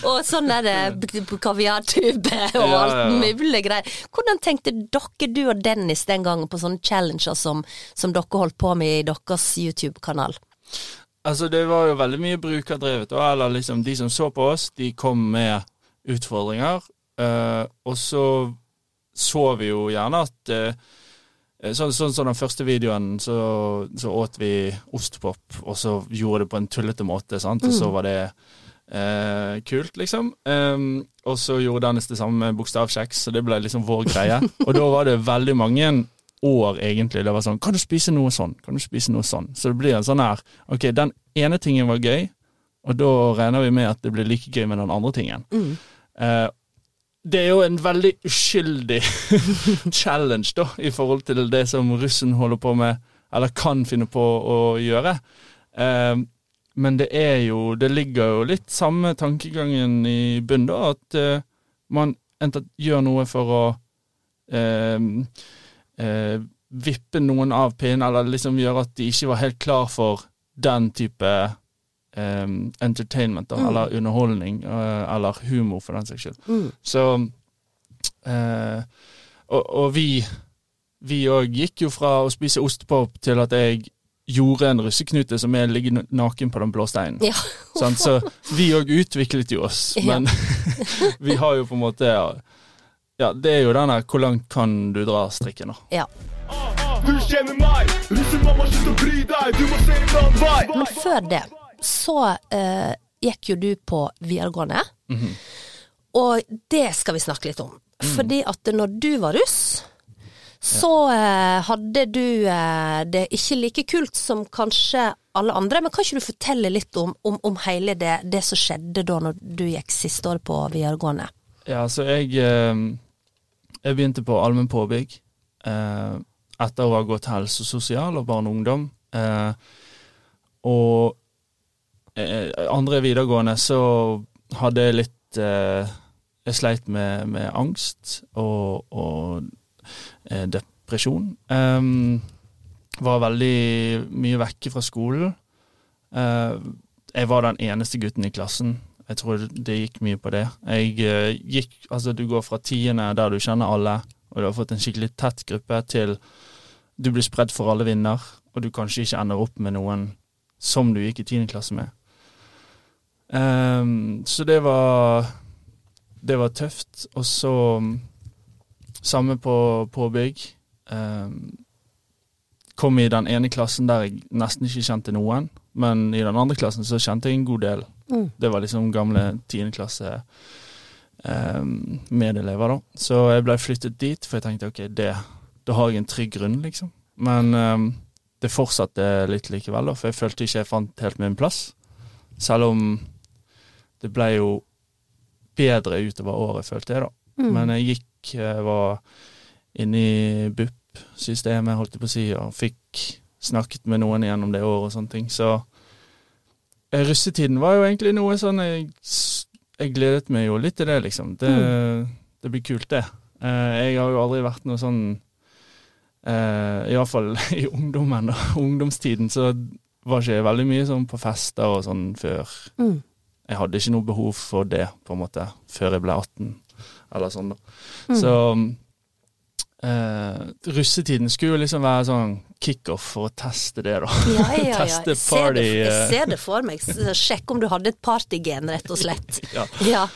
Og 0.08 0.20
sånn 0.24 0.48
er 0.54 0.94
b- 0.96 1.20
b- 1.20 1.38
kaviartube 1.42 2.38
og 2.58 2.72
alt 2.78 3.00
mulig 3.12 3.62
greier. 3.66 3.88
Hvordan 4.14 4.40
tenkte 4.42 4.72
dere, 4.72 5.28
du 5.28 5.42
og 5.50 5.60
Dennis, 5.64 6.06
den 6.08 6.24
gangen 6.26 6.48
på 6.50 6.60
sånne 6.60 6.80
challenger 6.84 7.36
som, 7.38 7.60
som 7.94 8.14
dere 8.16 8.40
holdt 8.40 8.56
på 8.60 8.72
med 8.78 9.00
i 9.00 9.04
deres 9.10 9.50
YouTube-kanal? 9.60 10.36
Altså, 11.28 11.50
det 11.52 11.66
var 11.68 11.90
jo 11.90 11.98
veldig 12.00 12.20
mye 12.22 12.40
brukerdrevet, 12.40 13.12
og 13.12 13.24
Eller 13.32 13.52
liksom, 13.58 13.82
de 13.84 13.96
som 13.98 14.08
så 14.10 14.30
på 14.32 14.46
oss, 14.54 14.70
de 14.76 14.92
kom 14.96 15.26
med 15.34 15.60
utfordringer. 16.08 16.80
uh, 17.20 17.64
og 17.84 17.96
så 18.00 18.24
så 19.20 19.42
vi 19.58 19.66
jo 19.68 19.88
gjerne 19.90 20.20
at 20.22 20.50
eh, 20.54 20.74
Sånn 21.60 21.92
sånn 21.92 22.14
som 22.16 22.24
den 22.24 22.38
første 22.38 22.64
videoen, 22.64 23.18
så, 23.20 23.34
så 23.92 24.12
åt 24.16 24.38
vi 24.40 24.70
ostpop, 24.96 25.60
og 25.60 25.76
så 25.76 25.98
gjorde 26.08 26.46
det 26.46 26.52
på 26.54 26.56
en 26.56 26.68
tullete 26.72 27.04
måte, 27.04 27.40
sant? 27.42 27.66
og 27.68 27.74
så 27.76 27.90
var 27.92 28.06
det 28.08 28.16
eh, 28.90 29.60
kult, 29.68 29.96
liksom. 30.00 30.32
Um, 30.48 31.04
og 31.28 31.36
så 31.38 31.58
gjorde 31.60 31.86
Dennis 31.86 32.08
det 32.08 32.16
samme 32.16 32.46
med 32.46 32.56
bokstavkjeks, 32.58 33.26
så 33.26 33.34
det 33.34 33.44
ble 33.44 33.60
liksom 33.60 33.84
vår 33.84 34.08
greie. 34.08 34.40
Og 34.66 34.72
da 34.72 34.86
var 34.88 35.04
det 35.08 35.18
veldig 35.26 35.56
mange 35.60 35.90
år, 36.46 36.80
egentlig. 36.80 37.24
Det 37.26 37.34
var 37.34 37.44
sånn 37.44 37.60
Kan 37.60 37.76
du 37.76 37.80
spise 37.82 38.12
noe 38.16 38.32
sånn? 38.32 38.54
Kan 38.64 38.78
du 38.78 38.80
spise 38.80 39.12
noe 39.12 39.26
sånn? 39.26 39.50
Så 39.52 39.68
det 39.68 39.80
blir 39.82 39.98
en 39.98 40.06
sånn 40.06 40.22
her 40.24 40.40
Ok, 40.72 40.88
den 40.96 41.12
ene 41.36 41.58
tingen 41.60 41.90
var 41.90 42.00
gøy, 42.00 42.30
og 42.88 42.96
da 42.96 43.10
regner 43.36 43.66
vi 43.66 43.74
med 43.76 43.90
at 43.90 44.00
det 44.00 44.12
blir 44.14 44.24
like 44.24 44.48
gøy 44.48 44.64
med 44.70 44.80
den 44.80 44.92
andre 44.92 45.12
tingen. 45.12 45.44
Eh, 46.16 46.46
det 47.22 47.40
er 47.40 47.48
jo 47.50 47.62
en 47.64 47.76
veldig 47.84 48.12
uskyldig 48.24 49.00
challenge, 50.00 50.52
da, 50.56 50.66
i 50.78 50.92
forhold 50.94 51.24
til 51.28 51.50
det 51.52 51.66
som 51.68 51.92
russen 52.00 52.32
holder 52.38 52.60
på 52.60 52.74
med, 52.78 53.00
eller 53.32 53.52
kan 53.54 53.84
finne 53.86 54.08
på 54.10 54.22
å 54.22 54.60
gjøre. 54.80 55.16
Eh, 55.76 56.22
men 56.80 56.96
det 56.96 57.08
er 57.12 57.42
jo 57.44 57.74
Det 57.74 57.90
ligger 57.90 58.32
jo 58.34 58.46
litt 58.48 58.70
samme 58.70 59.12
tankegangen 59.18 60.00
i 60.06 60.40
bunnen, 60.40 60.70
da, 60.70 60.94
at 60.94 61.18
eh, 61.18 61.44
man 61.90 62.14
enten 62.40 62.70
gjør 62.80 63.04
noe 63.04 63.26
for 63.28 63.52
å 63.52 63.62
eh, 64.56 64.98
eh, 66.00 66.40
vippe 66.70 67.20
noen 67.20 67.52
av 67.52 67.74
pinnen, 67.76 68.06
eller 68.06 68.30
liksom 68.30 68.58
gjøre 68.58 68.86
at 68.86 68.94
de 68.96 69.10
ikke 69.10 69.32
var 69.32 69.42
helt 69.42 69.58
klar 69.60 69.90
for 69.92 70.24
den 70.54 70.88
type 70.96 71.32
eh, 72.16 72.46
entertainment, 72.80 73.48
da, 73.50 73.56
eller 73.68 73.94
underholdning, 73.96 74.64
uh, 74.64 75.14
eller 75.14 75.36
humor, 75.50 75.80
for 75.80 75.92
den 75.98 76.06
saks 76.06 76.22
skyld. 76.26 76.70
Så 76.82 77.04
uh, 78.26 78.82
Og, 79.50 79.62
og 79.82 79.94
vi 79.94 80.24
vi 81.00 81.22
òg 81.32 81.54
gikk 81.56 81.86
jo 81.86 81.88
fra 81.90 82.18
å 82.26 82.30
spise 82.32 82.60
ostepop 82.60 83.14
til 83.24 83.38
at 83.40 83.54
jeg 83.56 83.86
gjorde 84.30 84.68
en 84.68 84.82
russeknute 84.84 85.38
som 85.40 85.54
er 85.56 85.70
ligger 85.72 86.02
naken 86.12 86.50
på 86.52 86.60
den 86.60 86.72
blå 86.74 86.84
steinen. 86.86 87.16
Ja. 87.24 87.32
sånn? 87.80 87.96
Så 87.96 88.18
vi 88.52 88.66
òg 88.76 88.90
utviklet 88.92 89.50
jo 89.54 89.64
oss, 89.66 89.96
Ja. 89.96 90.18
men 90.20 90.28
vi 91.24 91.38
har 91.40 91.56
jo 91.56 91.64
på 91.66 91.74
en 91.78 91.80
måte 91.86 92.10
Ja, 93.20 93.32
det 93.32 93.50
er 93.52 93.64
jo 93.64 93.72
den 93.76 93.88
der 93.92 94.04
hvor 94.08 94.20
langt 94.22 94.44
kan 94.52 94.92
du 94.92 95.02
dra 95.08 95.24
strikken, 95.32 95.72
da. 95.72 95.80
ja. 96.02 96.06
Du 97.00 97.14
kjenner 97.24 97.56
meg, 97.56 97.88
russemamma, 98.12 98.64
slutt 98.68 98.88
å 98.92 98.94
bry 99.00 99.22
deg, 99.24 99.56
du 99.56 99.64
må 99.70 99.76
se 99.86 99.96
en 99.96 100.14
annen 100.20 100.38
vei. 100.40 100.62
Men 100.74 100.88
før 101.00 101.20
det, 101.32 101.42
så 101.84 102.16
eh, 102.52 102.92
gikk 103.20 103.52
jo 103.52 103.56
du 103.60 103.70
på 103.76 104.04
videregående. 104.24 104.82
Og 106.18 106.56
det 106.72 106.88
skal 106.96 107.16
vi 107.16 107.22
snakke 107.22 107.50
litt 107.50 107.62
om. 107.62 107.76
Fordi 108.00 108.40
at 108.48 108.70
når 108.72 108.94
du 109.02 109.10
var 109.20 109.36
russ, 109.36 109.82
så 110.60 110.92
eh, 111.08 111.58
hadde 111.64 112.04
du 112.12 112.44
eh, 112.44 113.00
det 113.08 113.26
ikke 113.32 113.56
like 113.56 113.84
kult 113.88 114.16
som 114.16 114.42
kanskje 114.52 115.06
alle 115.36 115.54
andre. 115.56 115.80
Men 115.80 115.92
kan 115.92 116.04
ikke 116.04 116.20
du 116.20 116.26
fortelle 116.26 116.72
litt 116.72 116.96
om, 117.00 117.14
om, 117.24 117.38
om 117.48 117.56
hele 117.64 117.94
det, 117.96 118.18
det 118.28 118.42
som 118.44 118.60
skjedde 118.60 119.04
da 119.08 119.20
når 119.24 119.38
du 119.40 119.64
gikk 119.70 119.94
siste 119.94 120.28
året 120.28 120.44
på 120.44 120.58
videregående? 120.72 121.30
Ja, 121.68 121.86
så 121.92 122.04
jeg 122.08 122.32
eh, 122.40 122.74
Jeg 123.80 123.96
begynte 123.96 124.24
på 124.26 124.36
allmenn 124.40 124.68
påbygg 124.68 125.14
eh, 125.68 126.16
etter 126.60 126.84
å 126.84 126.96
ha 126.98 127.04
gått 127.08 127.30
helse 127.30 127.64
sosial 127.64 128.20
og 128.20 128.26
barn 128.28 128.48
og 128.50 128.58
ungdom. 128.58 128.90
Eh, 129.16 129.52
og 130.68 131.16
andre 132.70 133.00
videregående 133.04 133.56
så 133.60 133.80
hadde 134.58 134.86
jeg 134.86 134.98
litt 134.98 135.40
eh, 135.40 135.88
Jeg 136.48 136.56
sleit 136.56 136.88
med, 136.88 137.28
med 137.30 137.50
angst 137.54 138.22
og, 138.40 138.86
og 138.90 139.44
eh, 140.30 140.46
depresjon. 140.50 141.34
Um, 141.52 142.20
var 143.00 143.20
veldig 143.22 144.08
mye 144.10 144.40
vekke 144.40 144.72
fra 144.72 144.82
skolen. 144.84 145.34
Uh, 146.10 146.56
jeg 147.14 147.28
var 147.30 147.44
den 147.46 147.60
eneste 147.68 148.00
gutten 148.00 148.26
i 148.26 148.32
klassen. 148.34 148.78
Jeg 149.10 149.20
tror 149.20 149.44
det 149.52 149.78
gikk 149.78 150.00
mye 150.06 150.18
på 150.18 150.32
det. 150.34 150.46
Jeg 150.66 150.96
uh, 151.04 151.30
gikk, 151.36 151.76
altså 151.90 152.16
Du 152.16 152.26
går 152.26 152.42
fra 152.46 152.58
tiende 152.58 153.12
der 153.14 153.30
du 153.30 153.38
kjenner 153.38 153.70
alle, 153.70 154.00
og 154.30 154.40
du 154.40 154.48
har 154.48 154.56
fått 154.56 154.72
en 154.72 154.82
skikkelig 154.82 155.12
tett 155.20 155.44
gruppe, 155.46 155.82
til 155.86 156.16
du 157.00 157.12
blir 157.12 157.24
spredd 157.24 157.52
for 157.52 157.70
alle 157.70 157.86
vinder, 157.86 158.20
og 158.54 158.64
du 158.64 158.72
kanskje 158.74 159.06
ikke 159.06 159.22
ender 159.22 159.40
opp 159.40 159.60
med 159.60 159.76
noen 159.76 160.10
som 160.60 160.90
du 160.94 161.00
gikk 161.04 161.22
i 161.22 161.28
tiende 161.30 161.52
klasse 161.52 161.76
med. 161.76 161.92
Ehm, 163.32 164.22
så 164.26 164.44
det 164.44 164.60
var 164.62 165.26
Det 166.20 166.36
var 166.36 166.48
tøft. 166.48 167.06
Og 167.14 167.24
så 167.24 167.78
mm, 167.80 168.00
samme 169.02 169.38
på 169.38 169.88
påbygg. 169.92 170.36
Um, 170.92 171.56
kom 172.74 172.98
i 172.98 173.08
den 173.08 173.28
ene 173.28 173.48
klassen 173.48 173.88
der 173.88 174.02
jeg 174.02 174.22
nesten 174.32 174.66
ikke 174.66 174.82
kjente 174.82 175.12
noen, 175.12 175.48
men 175.72 176.14
i 176.14 176.22
den 176.24 176.36
andre 176.36 176.56
klassen 176.56 176.84
så 176.84 176.98
kjente 176.98 177.28
jeg 177.28 177.38
en 177.38 177.44
god 177.44 177.60
del. 177.60 177.84
Det 178.40 178.50
var 178.52 178.60
liksom 178.60 178.92
gamle 178.92 179.38
tiendeklasse 179.48 180.22
um, 181.24 182.00
medelever, 182.10 182.68
da. 182.74 182.78
Så 182.94 183.20
jeg 183.30 183.44
ble 183.46 183.58
flyttet 183.58 184.00
dit, 184.00 184.26
for 184.26 184.36
jeg 184.36 184.46
tenkte 184.46 184.70
ok, 184.72 184.80
det, 184.96 185.12
da 185.64 185.76
har 185.76 185.90
jeg 185.90 186.02
en 186.02 186.08
trygg 186.10 186.32
grunn, 186.38 186.58
liksom. 186.64 186.90
Men 187.16 187.54
um, 187.54 187.86
det 188.40 188.52
fortsatte 188.52 189.28
litt 189.30 189.50
likevel, 189.52 189.92
da, 189.92 189.94
for 189.94 190.10
jeg 190.10 190.18
følte 190.18 190.44
ikke 190.44 190.62
jeg 190.62 190.68
fant 190.68 191.04
helt 191.04 191.20
min 191.22 191.36
plass. 191.38 191.70
Selv 192.40 192.72
om 192.72 192.84
det 194.00 194.10
ble 194.14 194.28
jo 194.36 194.50
bedre 195.58 196.00
utover 196.06 196.38
året, 196.40 196.68
følte 196.68 196.94
jeg, 196.94 197.04
da. 197.04 197.10
Men 197.40 197.72
jeg 197.74 197.86
gikk 197.96 198.34
var 198.64 199.00
inne 199.80 200.00
i 200.00 200.48
BUP-systemet, 200.56 201.76
holdt 201.78 201.96
jeg 201.96 202.02
på 202.02 202.08
å 202.08 202.12
si, 202.12 202.24
og 202.36 202.54
fikk 202.56 203.04
snakket 203.40 203.88
med 203.88 204.02
noen 204.02 204.26
gjennom 204.26 204.52
det 204.52 204.62
året 204.64 204.90
og 204.90 204.94
sånne 204.94 205.12
ting. 205.12 205.30
Så 205.32 205.48
eh, 206.92 207.04
russetiden 207.08 207.60
var 207.62 207.78
jo 207.78 207.86
egentlig 207.86 208.12
noe 208.16 208.36
sånn 208.40 208.60
Jeg, 208.60 208.90
jeg 209.80 209.94
gledet 209.96 210.28
meg 210.32 210.48
jo 210.48 210.58
litt 210.60 210.76
til 210.80 210.90
det, 210.90 211.00
liksom. 211.06 211.34
Det, 211.40 211.50
det 212.42 212.52
blir 212.52 212.64
kult, 212.66 212.88
det. 212.92 213.04
Eh, 213.40 213.74
jeg 213.86 214.00
har 214.00 214.12
jo 214.12 214.22
aldri 214.24 214.44
vært 214.46 214.68
noe 214.68 214.80
sånn 214.80 215.02
Uh, 216.20 216.84
I 216.84 216.96
hvert 216.98 217.08
fall 217.08 217.30
i 217.56 217.62
ungdommen 217.64 218.28
og 218.28 218.56
ungdomstiden 218.60 219.30
så 219.32 219.54
var 220.04 220.20
ikke 220.20 220.34
jeg 220.34 220.44
veldig 220.44 220.66
mye 220.68 220.82
sånn 220.88 221.06
på 221.08 221.16
fester 221.20 221.78
og 221.78 221.84
sånn 221.86 222.10
før. 222.20 222.50
Mm. 222.80 222.98
Jeg 223.50 223.58
hadde 223.58 223.80
ikke 223.80 223.94
noe 223.96 224.06
behov 224.06 224.36
for 224.38 224.68
det, 224.68 224.86
på 225.06 225.16
en 225.16 225.24
måte, 225.24 225.48
før 225.70 225.96
jeg 225.96 226.04
ble 226.04 226.14
18, 226.14 226.52
eller 227.18 227.32
sånn, 227.34 227.50
da. 227.50 227.74
Mm. 228.06 228.18
Så 228.20 228.34
eh, 229.90 230.44
russetiden 230.76 231.32
skulle 231.32 231.56
jo 231.56 231.62
liksom 231.64 231.82
være 231.82 232.06
sånn 232.06 232.36
kickoff 232.62 233.08
for 233.16 233.26
å 233.26 233.34
teste 233.42 233.82
det, 233.86 233.96
da. 234.04 234.20
Ja, 234.36 234.46
ja, 234.54 234.64
ja. 234.68 234.78
Teste 234.84 235.16
Jeg 235.16 235.20
ser, 235.24 235.56
det, 235.56 235.64
party, 235.64 235.66
jeg 235.80 235.90
eh. 235.90 236.04
ser 236.12 236.30
det 236.30 236.40
for 236.40 236.68
meg. 236.70 236.86
Sjekk 237.18 237.56
om 237.56 237.62
du 237.62 237.66
hadde 237.72 237.90
et 237.90 238.00
partygen, 238.04 238.70
rett 238.70 238.92
og 238.92 239.02
slett. 239.02 239.42
Ja. 239.56 239.66
Ja. 239.82 240.06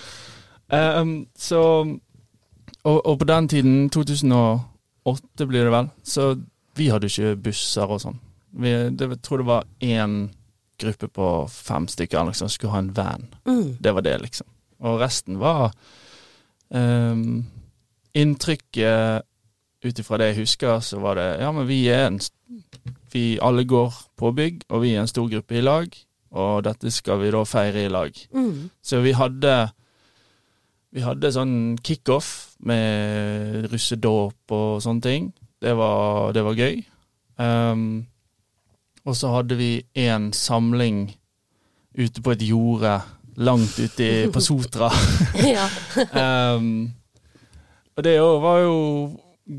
Um, 0.74 1.26
så 1.36 1.60
og, 2.84 3.06
og 3.06 3.18
på 3.20 3.26
den 3.28 3.48
tiden, 3.48 3.90
2008 3.92 5.46
blir 5.48 5.66
det 5.66 5.72
vel, 5.72 5.90
så 6.04 6.34
vi 6.76 6.88
hadde 6.92 7.08
ikke 7.08 7.34
busser 7.46 7.88
og 7.88 8.02
sånn. 8.02 8.18
Vi, 8.60 8.72
det, 8.94 9.08
jeg 9.08 9.22
tror 9.24 9.40
det 9.40 9.48
var 9.48 9.68
én 9.82 10.18
gruppe 10.78 11.08
på 11.08 11.28
fem 11.50 11.88
stykker 11.88 12.18
som 12.18 12.30
liksom, 12.30 12.48
skulle 12.52 12.72
ha 12.72 12.82
en 12.82 12.94
van. 12.96 13.28
Mm. 13.46 13.76
Det 13.80 13.92
var 13.94 14.02
det, 14.06 14.18
liksom. 14.22 14.46
Og 14.84 15.00
resten 15.00 15.38
var 15.40 15.72
um, 16.68 17.44
Inntrykket 18.14 19.24
ut 19.84 20.00
ifra 20.00 20.18
det 20.20 20.30
jeg 20.30 20.44
husker, 20.44 20.80
så 20.80 21.00
var 21.02 21.18
det 21.18 21.28
Ja, 21.42 21.52
men 21.52 21.68
vi 21.68 21.84
er 21.92 22.06
en 22.06 22.20
Vi 23.12 23.38
alle 23.42 23.64
går 23.64 23.94
på 24.16 24.32
bygg, 24.34 24.64
og 24.68 24.82
vi 24.82 24.94
er 24.94 25.00
en 25.00 25.10
stor 25.10 25.28
gruppe 25.30 25.58
i 25.58 25.62
lag. 25.62 25.86
Og 26.34 26.64
dette 26.66 26.90
skal 26.90 27.20
vi 27.20 27.30
da 27.30 27.44
feire 27.46 27.84
i 27.84 27.88
lag. 27.88 28.10
Mm. 28.34 28.70
Så 28.82 29.00
vi 29.00 29.12
hadde 29.14 29.70
Vi 30.94 31.02
hadde 31.02 31.32
sånn 31.34 31.76
kickoff 31.82 32.56
med 32.58 33.66
russedåp 33.72 34.52
og 34.54 34.82
sånne 34.82 35.02
ting. 35.02 35.32
Det 35.62 35.72
var, 35.74 36.32
det 36.32 36.44
var 36.44 36.54
gøy. 36.54 36.84
Um, 37.38 38.06
og 39.04 39.16
så 39.16 39.30
hadde 39.34 39.56
vi 39.58 39.82
en 39.94 40.30
samling 40.32 41.06
ute 41.98 42.22
på 42.24 42.32
et 42.34 42.42
jorde 42.48 42.94
langt 43.36 43.78
ute 43.78 44.04
i- 44.06 44.30
på 44.32 44.40
Sotra. 44.40 44.88
ja. 45.56 45.66
um, 46.56 46.90
og 47.96 48.04
det 48.06 48.16
òg 48.22 48.40
var 48.42 48.58
jo 48.64 48.78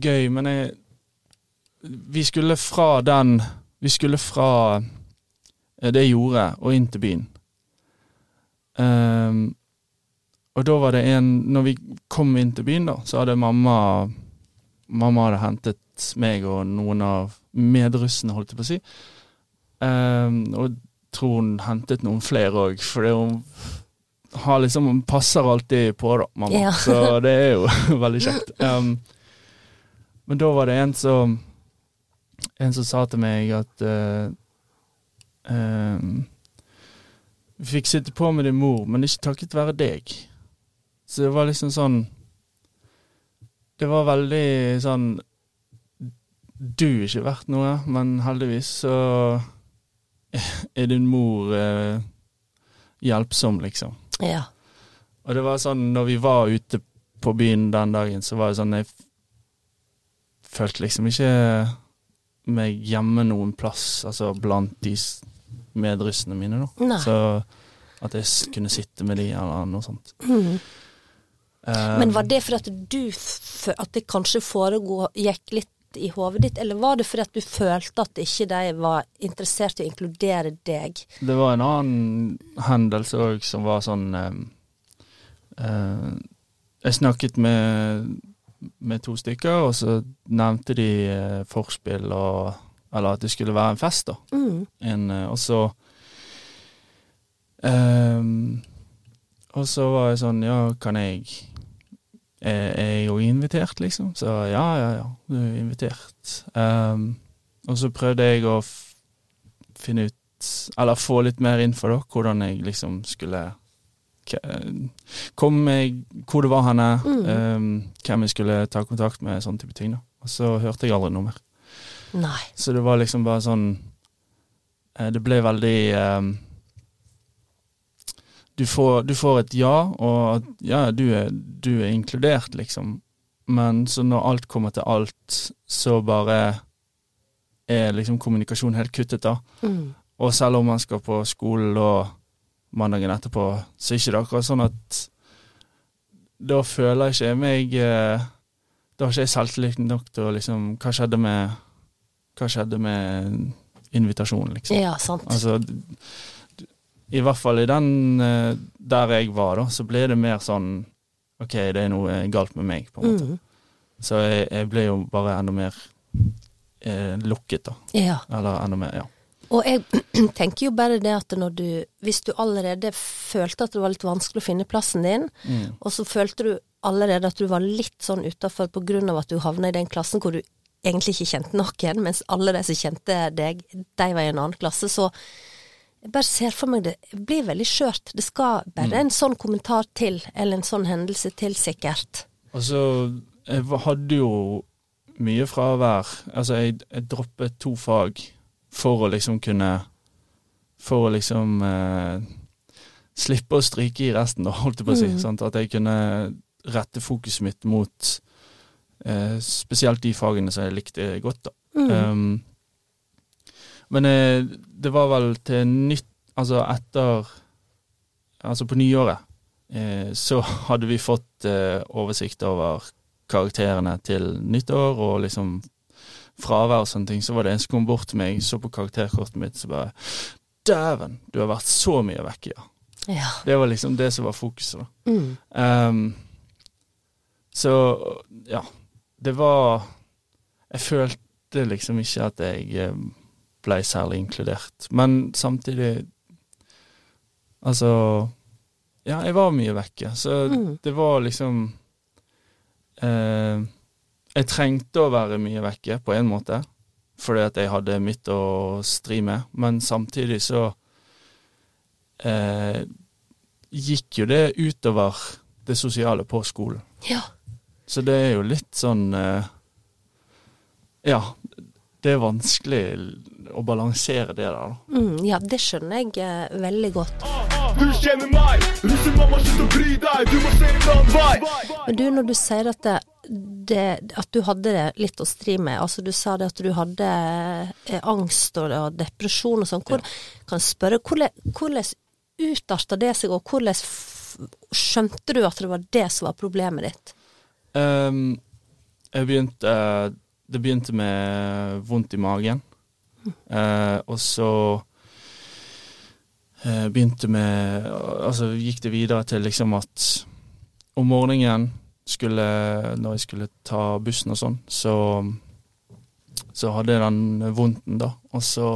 gøy, 0.02 0.28
men 0.30 0.46
jeg 0.46 0.72
Vi 1.86 2.24
skulle 2.24 2.56
fra 2.58 3.02
den 3.06 3.42
Vi 3.82 3.90
skulle 3.90 4.18
fra 4.18 4.82
eh, 5.82 5.92
det 5.94 6.08
jordet 6.10 6.56
og 6.58 6.74
inn 6.74 6.88
til 6.88 7.00
byen. 7.04 7.28
Um, 8.80 9.56
og 10.56 10.66
da 10.68 10.72
var 10.82 10.92
det 10.92 11.04
en 11.14 11.28
Når 11.54 11.62
vi 11.64 11.76
kom 12.12 12.34
inn 12.38 12.52
til 12.56 12.66
byen, 12.68 12.86
da, 12.90 12.98
så 13.08 13.22
hadde 13.22 13.36
mamma 13.40 14.08
Mamma 14.90 15.30
hadde 15.30 15.40
hentet 15.44 15.78
meg 16.20 16.44
og 16.44 16.66
noen 16.68 17.02
av 17.02 17.38
medrussene, 17.56 18.34
holdt 18.36 18.52
jeg 18.52 18.58
på 18.60 18.64
å 18.66 18.68
si. 18.68 18.76
Um, 19.84 20.44
og 20.56 20.78
tror 21.16 21.40
hun 21.40 21.56
hentet 21.64 22.04
noen 22.04 22.22
flere 22.24 22.70
òg, 22.70 22.84
for 22.84 23.08
hun 23.08 23.42
har 24.36 24.60
liksom, 24.60 24.86
hun 24.86 25.02
passer 25.08 25.52
alltid 25.52 25.98
på, 25.98 26.18
da, 26.18 26.28
mamma. 26.34 26.56
Ja. 26.56 26.72
Så 26.74 27.20
det 27.24 27.32
er 27.32 27.52
jo 27.56 27.68
veldig 28.04 28.24
kjekt. 28.24 28.52
Um, 28.60 28.98
men 30.26 30.42
da 30.42 30.52
var 30.52 30.70
det 30.70 30.80
en 30.82 30.94
som 30.94 31.40
En 32.60 32.74
som 32.74 32.84
sa 32.84 33.04
til 33.08 33.20
meg 33.22 33.52
at 33.56 33.84
uh, 33.86 34.28
um, 35.50 36.26
Vi 37.58 37.68
fikk 37.78 37.88
sitte 37.88 38.12
på 38.12 38.32
med 38.36 38.46
din 38.46 38.58
mor, 38.60 38.84
men 38.86 39.06
ikke 39.06 39.30
takket 39.30 39.56
være 39.56 39.76
deg. 39.78 40.12
Så 41.08 41.24
det 41.24 41.32
var 41.36 41.48
liksom 41.48 41.72
sånn 41.72 42.00
Det 43.80 43.88
var 43.88 44.08
veldig 44.10 44.82
sånn 44.84 45.08
Du 46.60 46.90
er 46.90 47.08
ikke 47.08 47.26
verdt 47.30 47.52
noe, 47.54 47.78
men 47.88 48.18
heldigvis 48.26 48.72
så 48.84 48.96
er 50.80 50.90
din 50.92 51.08
mor 51.10 51.54
eh, 51.56 52.00
hjelpsom, 53.06 53.62
liksom. 53.66 53.96
ja. 54.24 54.44
Og 55.26 55.34
det 55.34 55.42
var 55.42 55.58
sånn, 55.58 55.88
når 55.96 56.04
vi 56.06 56.16
var 56.22 56.52
ute 56.54 56.78
på 57.26 57.32
byen 57.34 57.72
den 57.74 57.94
dagen, 57.96 58.22
så 58.22 58.36
var 58.38 58.52
det 58.52 58.60
sånn 58.60 58.76
Jeg 58.78 58.86
følte 60.46 60.84
liksom 60.84 61.08
ikke 61.10 61.30
meg 62.54 62.78
hjemme 62.86 63.24
noen 63.26 63.56
plass, 63.58 64.04
altså 64.06 64.36
blant 64.38 64.76
de 64.86 64.94
medrussene 65.82 66.38
mine, 66.38 66.62
da. 66.62 66.86
Nei. 66.86 67.00
Så 67.02 67.16
at 68.06 68.18
jeg 68.20 68.54
kunne 68.54 68.70
sitte 68.70 69.08
med 69.08 69.18
de, 69.18 69.32
eller 69.34 69.66
noe 69.70 69.82
sånt. 69.82 70.14
Mm. 70.28 70.60
Eh, 71.66 71.98
Men 72.04 72.14
var 72.14 72.28
det 72.30 72.44
fordi 72.46 72.60
at 72.62 72.68
du 72.92 73.72
At 73.74 73.96
det 73.98 74.06
kanskje 74.06 74.44
foregå 74.46 75.08
gikk 75.18 75.56
i 75.98 76.10
hodet 76.14 76.42
ditt, 76.42 76.58
eller 76.58 76.76
var 76.80 77.00
det 77.00 77.08
fordi 77.08 77.24
at 77.26 77.34
du 77.36 77.42
følte 77.42 78.04
at 78.06 78.22
ikke 78.22 78.48
de 78.52 78.74
var 78.80 79.08
interessert 79.24 79.80
i 79.80 79.86
å 79.86 79.90
inkludere 79.90 80.54
deg? 80.68 81.02
Det 81.20 81.38
var 81.38 81.56
en 81.56 81.66
annen 81.66 82.62
hendelse 82.68 83.20
òg 83.22 83.46
som 83.46 83.66
var 83.68 83.84
sånn 83.86 84.08
eh, 84.16 84.38
eh, 85.64 86.12
Jeg 86.86 87.00
snakket 87.00 87.40
med, 87.42 88.12
med 88.80 89.04
to 89.04 89.16
stykker, 89.20 89.70
og 89.70 89.74
så 89.76 90.02
nevnte 90.28 90.78
de 90.78 90.92
eh, 91.10 91.42
forspill 91.50 92.12
og 92.12 92.54
Eller 92.96 93.18
at 93.18 93.22
det 93.26 93.32
skulle 93.32 93.54
være 93.54 93.76
en 93.76 93.82
fest, 93.82 94.08
da. 94.08 94.16
Mm. 94.32 94.62
En, 94.82 95.10
eh, 95.12 95.26
og 95.28 95.40
så 95.40 95.66
ehm, 97.64 98.62
Og 99.54 99.68
så 99.68 99.90
var 99.92 100.10
jeg 100.14 100.24
sånn 100.24 100.44
Ja, 100.44 100.60
kan 100.80 100.96
jeg 100.96 101.28
Er 102.46 102.76
er 102.78 102.90
jeg 102.92 103.06
jo 103.08 103.18
invitert, 103.18 103.80
liksom? 103.82 104.12
Så 104.16 104.30
ja, 104.52 104.66
ja, 104.78 104.90
ja, 105.00 105.06
du 105.28 105.38
er 105.40 105.56
invitert. 105.60 106.34
Um, 106.54 107.16
og 107.68 107.78
så 107.82 107.90
prøvde 107.90 108.28
jeg 108.28 108.46
å 108.46 108.60
finne 109.76 110.06
ut 110.10 110.50
Eller 110.78 111.00
få 111.00 111.22
litt 111.26 111.40
mer 111.42 111.60
info, 111.64 111.90
da. 111.90 112.02
Hvordan 112.12 112.44
jeg 112.46 112.62
liksom 112.62 113.00
skulle 113.08 113.48
Kom 115.36 115.58
meg 115.66 116.04
Hvor 116.30 116.46
det 116.46 116.52
var 116.52 116.68
henne. 116.68 116.90
Mm. 117.06 117.26
um, 117.26 117.84
hvem 118.06 118.26
jeg 118.26 118.36
skulle 118.36 118.66
ta 118.68 118.84
kontakt 118.86 119.22
med, 119.26 119.42
sånne 119.42 119.62
type 119.64 119.74
ting. 119.74 119.96
da. 119.98 120.04
Og 120.22 120.30
så 120.30 120.58
hørte 120.62 120.86
jeg 120.88 120.94
aldri 120.96 121.12
noe 121.14 121.28
mer. 121.30 121.38
Nei. 122.14 122.42
Så 122.56 122.74
det 122.74 122.84
var 122.86 122.98
liksom 123.02 123.26
bare 123.26 123.42
sånn 123.44 123.66
eh, 125.00 125.10
Det 125.12 125.22
ble 125.24 125.42
veldig 125.44 125.78
eh, 125.92 126.30
du, 128.56 128.66
får, 128.66 129.04
du 129.04 129.16
får 129.16 129.40
et 129.40 129.58
ja, 129.60 129.76
og 130.00 130.20
at 130.38 130.46
ja, 130.64 130.86
du 130.92 131.10
er, 131.14 131.32
du 131.32 131.74
er 131.82 131.92
inkludert, 131.92 132.56
liksom. 132.56 133.00
Men 133.52 133.84
så 133.88 134.04
når 134.04 134.28
alt 134.30 134.48
kommer 134.50 134.74
til 134.74 134.86
alt, 134.90 135.40
så 135.68 136.00
bare 136.02 136.38
er 137.68 137.96
liksom 137.98 138.20
kommunikasjonen 138.22 138.78
helt 138.80 138.94
kuttet, 138.96 139.26
da. 139.26 139.38
Mm. 139.62 139.94
Og 140.24 140.34
selv 140.34 140.62
om 140.62 140.70
man 140.72 140.80
skal 140.80 141.02
på 141.04 141.20
skolen 141.28 141.76
og 141.78 142.08
mandagen 142.76 143.12
etterpå, 143.12 143.50
så 143.78 143.94
er 143.94 144.00
ikke 144.00 144.14
det 144.16 144.22
akkurat 144.22 144.48
sånn 144.48 144.64
at 144.66 145.02
Da 146.46 146.62
føler 146.68 147.12
jeg 147.12 147.16
ikke 147.16 147.36
meg 147.40 147.76
eh, 147.80 148.24
Da 148.96 149.06
har 149.06 149.14
ikke 149.14 149.24
jeg 149.24 149.32
selvtillit 149.32 149.80
nok 149.80 150.10
til 150.12 150.28
å 150.28 150.34
liksom 150.36 150.74
Hva 150.84 150.92
skjedde 150.92 151.20
med 151.24 151.54
Hva 152.36 152.50
skjedde 152.52 152.80
med 152.84 153.38
invitasjonen, 153.96 154.58
liksom? 154.58 154.76
Ja, 154.76 154.98
sant. 155.00 155.24
Altså 155.32 155.60
I 157.14 157.22
hvert 157.22 157.38
fall 157.38 157.60
i 157.62 157.68
den 157.70 158.22
eh, 158.22 158.54
der 158.80 159.12
jeg 159.20 159.34
var, 159.36 159.60
da, 159.62 159.68
så 159.70 159.86
ble 159.86 160.08
det 160.10 160.18
mer 160.18 160.40
sånn 160.42 160.86
OK, 161.44 161.52
det 161.76 161.82
er 161.84 161.90
noe 161.92 162.22
galt 162.32 162.56
med 162.56 162.66
meg, 162.66 162.88
på 162.96 163.04
en 163.04 163.12
måte. 163.12 163.26
Mm. 163.36 163.42
Så 164.06 164.20
jeg, 164.24 164.48
jeg 164.52 164.70
ble 164.72 164.86
jo 164.88 164.96
bare 165.12 165.36
enda 165.40 165.52
mer 165.56 165.76
eh, 166.80 167.18
lukket, 167.22 167.66
da. 167.68 167.76
Ja. 167.98 168.18
Eller 168.32 168.62
enda 168.64 168.80
mer, 168.80 168.96
ja. 168.96 169.06
Og 169.54 169.62
jeg 169.68 169.84
tenker 170.40 170.68
jo 170.70 170.72
bare 170.76 170.98
det 171.04 171.12
at 171.14 171.36
når 171.38 171.52
du 171.54 171.68
Hvis 172.02 172.24
du 172.26 172.32
allerede 172.42 172.90
følte 172.98 173.68
at 173.68 173.76
det 173.76 173.82
var 173.84 173.94
litt 173.94 174.06
vanskelig 174.08 174.42
å 174.42 174.48
finne 174.48 174.66
plassen 174.70 175.06
din, 175.06 175.28
Mm. 175.46 175.76
og 175.80 175.92
så 175.94 176.06
følte 176.08 176.44
du 176.48 176.54
allerede 176.86 177.28
at 177.30 177.38
du 177.38 177.48
var 177.50 177.62
litt 177.62 177.98
sånn 178.02 178.26
utafor 178.26 178.68
på 178.74 178.82
grunn 178.86 179.10
av 179.10 179.22
at 179.22 179.30
du 179.30 179.38
havna 179.42 179.70
i 179.70 179.76
den 179.76 179.88
klassen 179.90 180.22
hvor 180.22 180.34
du 180.34 180.42
egentlig 180.86 181.16
ikke 181.16 181.30
kjente 181.32 181.58
noen, 181.58 182.02
mens 182.06 182.22
alle 182.30 182.54
de 182.54 182.62
som 182.64 182.78
kjente 182.78 183.16
deg, 183.34 183.64
de 183.74 184.08
var 184.14 184.22
i 184.22 184.30
en 184.30 184.38
annen 184.38 184.58
klasse, 184.58 184.86
så 184.90 185.08
jeg 186.06 186.14
bare 186.14 186.28
ser 186.28 186.54
for 186.54 186.72
meg 186.72 186.86
det 186.86 186.96
blir 187.18 187.48
veldig 187.48 187.66
skjørt. 187.66 188.14
Det 188.14 188.24
skal 188.24 188.66
bare 188.78 189.02
en 189.02 189.12
sånn 189.14 189.36
kommentar 189.42 189.88
til, 189.98 190.22
eller 190.36 190.60
en 190.60 190.68
sånn 190.68 190.86
hendelse 190.86 191.34
til, 191.38 191.58
sikkert. 191.58 192.28
Altså, 192.54 193.12
Jeg 193.46 193.66
hadde 193.86 194.22
jo 194.22 194.64
mye 195.22 195.46
fravær. 195.50 196.08
Altså, 196.34 196.62
jeg, 196.62 196.80
jeg 196.92 197.08
droppet 197.10 197.60
to 197.60 197.76
fag 197.76 198.22
for 198.74 199.06
å 199.06 199.12
liksom 199.12 199.40
kunne 199.40 199.74
For 200.86 201.08
å 201.08 201.12
liksom 201.14 201.62
eh, 201.66 202.26
slippe 203.18 203.58
å 203.58 203.64
stryke 203.64 204.04
i 204.06 204.14
resten, 204.14 204.46
da, 204.46 204.52
holdt 204.54 204.84
jeg 204.84 204.86
på 204.86 204.94
å 204.94 205.00
si. 205.00 205.08
Mm. 205.10 205.38
At 205.48 205.56
jeg 205.58 205.72
kunne 205.74 205.96
rette 206.66 207.02
fokuset 207.02 207.46
mitt 207.46 207.66
mot 207.66 208.20
Eh, 209.06 209.40
spesielt 209.40 210.02
de 210.02 210.14
fagene 210.18 210.52
som 210.54 210.66
jeg 210.66 210.74
likte 210.74 211.08
godt, 211.22 211.44
da. 211.46 211.52
Mm. 211.76 211.90
Um, 211.92 212.44
men 213.94 214.06
eh, 214.10 214.44
det 214.46 214.92
var 214.94 215.12
vel 215.14 215.36
til 215.46 215.66
nytt 215.68 216.12
Altså 216.36 216.60
etter 216.68 217.30
Altså 218.44 218.66
på 218.68 218.76
nyåret 218.76 219.22
eh, 219.72 220.12
så 220.14 220.42
hadde 220.68 220.90
vi 220.90 220.98
fått 221.00 221.48
eh, 221.48 221.80
oversikt 221.96 222.44
over 222.44 222.84
karakterene 223.32 223.96
til 224.06 224.36
nyttår, 224.44 225.00
og 225.02 225.24
liksom 225.24 225.56
fravær 226.42 226.84
og 226.84 226.90
sånne 226.90 227.10
ting. 227.10 227.24
Så 227.26 227.34
var 227.34 227.48
det 227.48 227.56
en 227.56 227.64
som 227.64 227.72
kom 227.74 227.88
bort 227.88 228.10
til 228.12 228.20
meg, 228.22 228.42
så 228.44 228.60
på 228.62 228.70
karakterkortet 228.74 229.40
mitt, 229.42 229.58
så 229.58 229.72
bare 229.72 229.92
Dæven, 230.66 231.20
du 231.30 231.40
har 231.44 231.50
vært 231.52 231.68
så 231.70 232.00
mye 232.06 232.24
vekke, 232.26 232.56
ja. 232.56 232.70
Ja. 233.06 233.28
Det 233.46 233.58
var 233.62 233.70
liksom 233.70 233.98
det 234.00 234.12
som 234.14 234.26
var 234.26 234.34
fokuset, 234.34 234.82
da. 234.82 235.12
Mm. 235.12 235.36
Um, 235.54 236.16
så 237.56 237.72
ja, 238.50 238.64
det 239.22 239.32
var 239.38 239.86
Jeg 240.72 240.82
følte 240.82 241.66
liksom 241.70 242.00
ikke 242.02 242.24
at 242.26 242.42
jeg 242.44 242.74
eh, 242.84 242.96
ble 243.66 243.80
særlig 243.84 244.22
inkludert. 244.24 244.88
Men 244.92 245.32
samtidig 245.34 246.06
Altså 247.66 248.30
Ja, 249.06 249.20
jeg 249.26 249.34
var 249.34 249.52
mye 249.54 249.74
vekke, 249.74 250.12
så 250.18 250.48
Mm. 250.50 250.78
det 250.84 250.94
var 250.94 251.20
liksom 251.22 251.74
eh, 253.02 253.62
Jeg 254.36 254.48
trengte 254.48 255.00
å 255.02 255.10
være 255.14 255.38
mye 255.42 255.62
vekke, 255.62 256.00
på 256.06 256.14
en 256.14 256.28
måte, 256.28 256.62
fordi 257.18 257.40
at 257.46 257.56
jeg 257.58 257.70
hadde 257.72 258.00
mitt 258.04 258.28
å 258.28 258.82
stri 258.84 259.22
med, 259.22 259.44
men 259.54 259.80
samtidig 259.82 260.42
så 260.42 260.74
eh, 262.26 262.84
gikk 263.72 264.20
jo 264.20 264.26
det 264.26 264.54
utover 264.58 265.16
det 265.66 265.76
sosiale 265.78 266.24
på 266.26 266.44
skolen. 266.44 266.82
ja. 267.10 267.22
Så 267.88 268.02
det 268.02 268.14
er 268.18 268.32
jo 268.34 268.42
litt 268.42 268.72
sånn 268.74 269.14
eh, 269.14 269.44
Ja, 271.06 271.20
det 272.06 272.14
er 272.14 272.22
vanskelig 272.22 272.84
å 273.56 273.64
balansere 273.66 274.34
det 274.36 274.44
der, 274.44 274.54
da. 274.54 274.76
Mm, 274.94 275.24
ja, 275.26 275.40
det 275.42 275.58
skjønner 275.62 276.04
jeg 276.04 276.22
eh, 276.22 276.58
veldig 276.62 276.92
godt. 276.94 277.26
Du 277.76 277.86
kjenner 277.98 278.30
meg, 278.30 278.66
russemamma, 278.86 279.40
slutt 279.42 279.64
å 279.64 279.68
bry 279.74 279.96
deg, 280.04 280.30
du 280.30 280.36
må 280.44 280.52
se 280.54 280.70
en 280.70 280.86
annen 280.94 281.10
vei. 281.16 281.78
Men 281.88 281.98
du, 282.00 282.04
når 282.18 282.28
du 282.30 282.34
sier 282.38 282.70
at, 282.70 282.86
det, 282.86 282.96
det, 283.72 283.88
at 284.22 284.30
du 284.36 284.42
hadde 284.46 284.76
det 284.78 284.86
litt 285.02 285.22
å 285.24 285.28
stri 285.28 285.58
med, 285.58 285.80
altså 285.82 286.06
du 286.06 286.12
sa 286.16 286.36
det 286.40 286.52
at 286.54 286.62
du 286.62 286.70
hadde 286.78 287.10
eh, 287.10 288.02
angst 288.02 288.60
og, 288.62 288.70
og 288.70 289.00
depresjon 289.00 289.66
og 289.66 289.70
sånn, 289.70 289.86
hvor, 289.90 290.04
kan 290.46 290.62
jeg 290.62 290.68
spørre, 290.70 291.02
hvordan, 291.02 291.34
hvordan 291.58 291.90
utarta 292.52 293.00
det 293.02 293.16
seg, 293.18 293.34
og 293.34 293.50
hvordan 293.50 293.82
skjønte 294.76 295.34
du 295.34 295.42
at 295.48 295.64
det 295.64 295.72
var 295.72 295.90
det 295.98 296.06
som 296.14 296.30
var 296.30 296.38
problemet 296.38 296.90
ditt? 296.90 297.16
Um, 297.76 298.36
jeg 299.10 299.28
begynte 299.30 299.74
Det 300.46 300.62
begynte 300.62 300.94
med 300.94 301.82
vondt 301.88 302.14
i 302.14 302.22
magen. 302.22 302.62
Eh, 303.26 303.98
og 304.06 304.20
så 304.22 304.50
eh, 306.62 306.86
begynte 306.94 307.26
med 307.28 307.88
Altså 307.90 308.52
gikk 308.54 308.84
det 308.84 308.92
videre 308.94 309.26
til 309.26 309.42
liksom 309.42 309.74
at 309.74 310.04
om 310.96 311.10
morgenen 311.10 311.72
skulle 312.06 312.46
Når 313.02 313.16
jeg 313.16 313.24
skulle 313.24 313.48
ta 313.66 313.98
bussen 313.98 314.36
og 314.36 314.38
sånn, 314.38 314.60
så 314.70 314.94
så 316.56 316.72
hadde 316.72 316.94
jeg 316.96 317.04
den 317.04 317.56
vondten, 317.56 317.98
da. 318.00 318.14
Og 318.32 318.44
så 318.44 318.70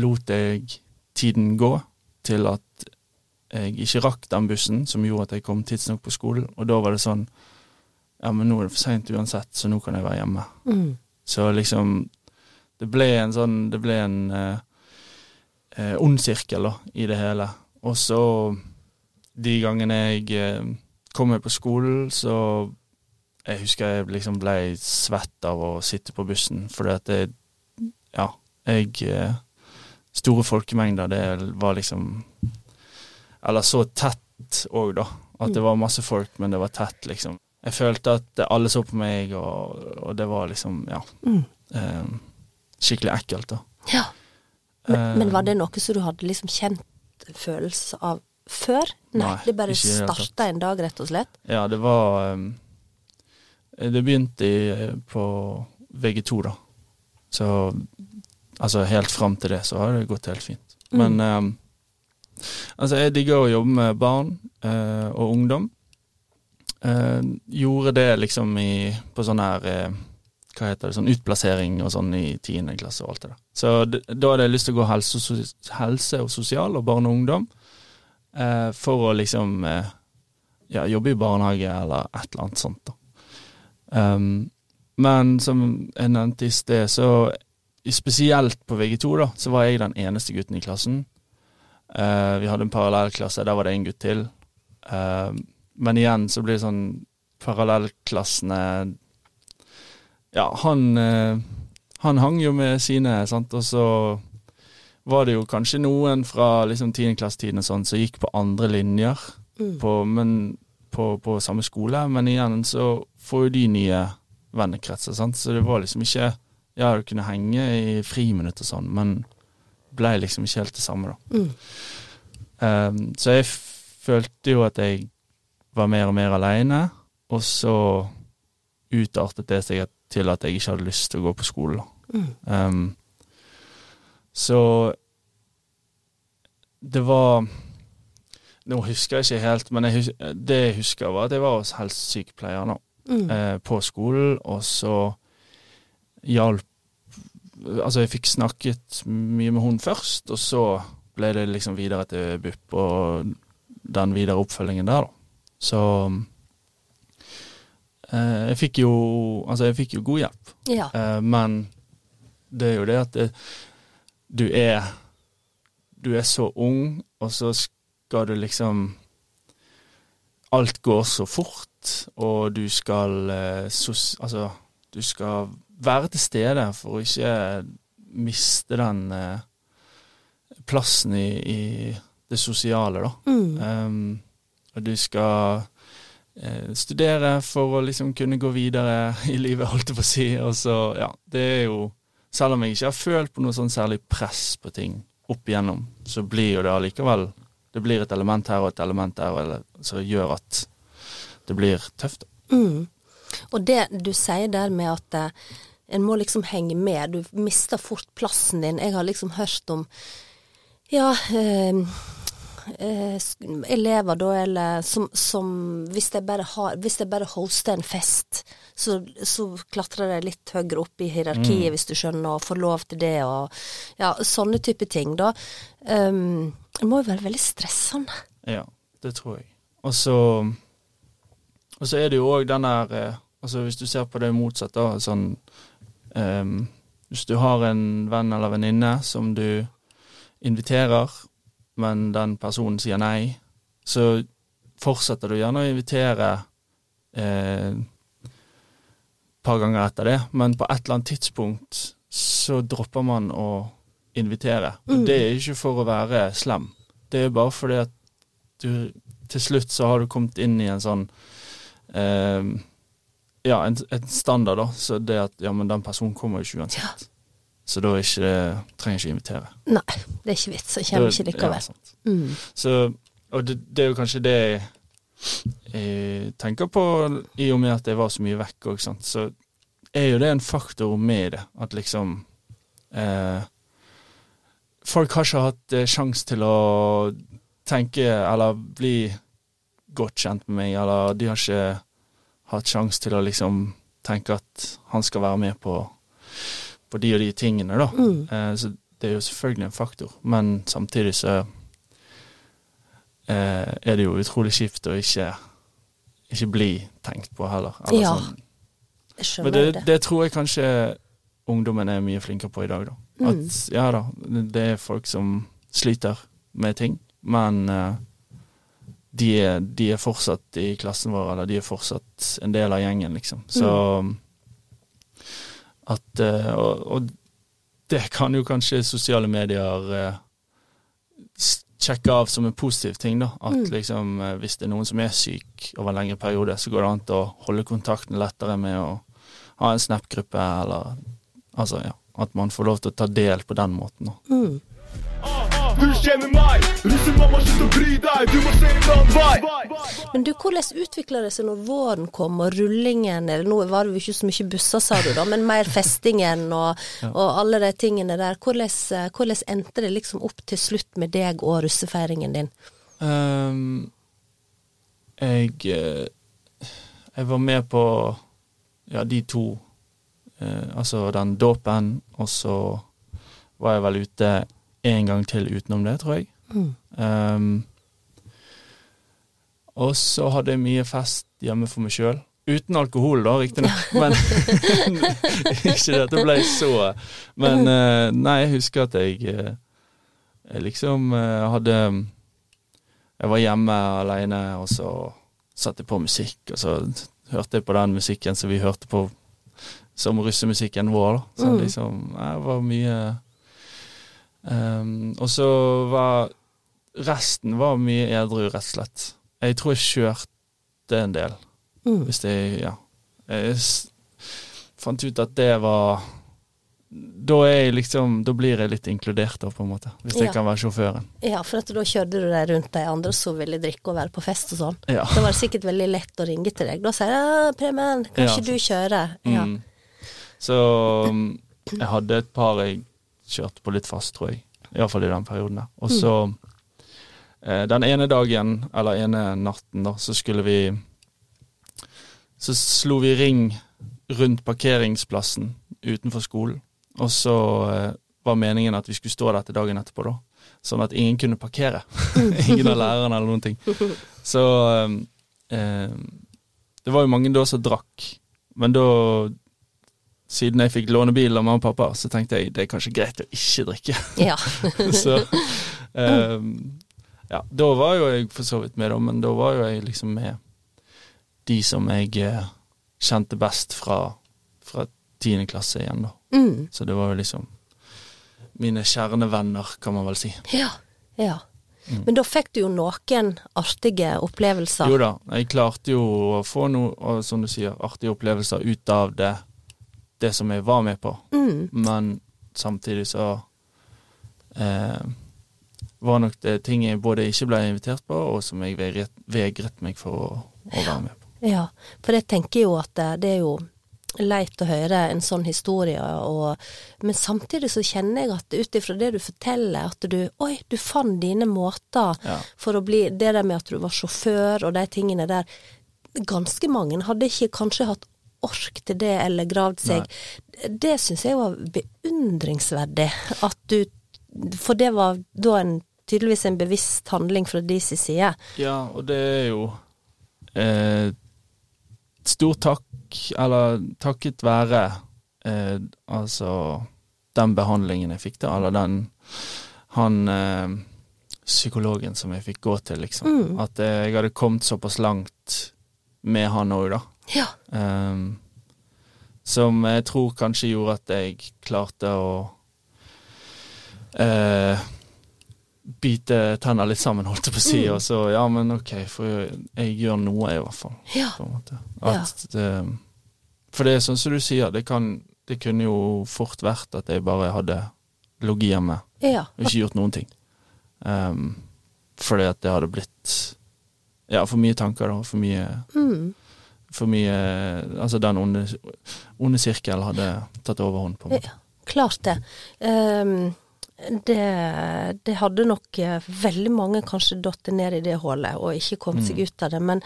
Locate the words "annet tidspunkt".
250.98-251.82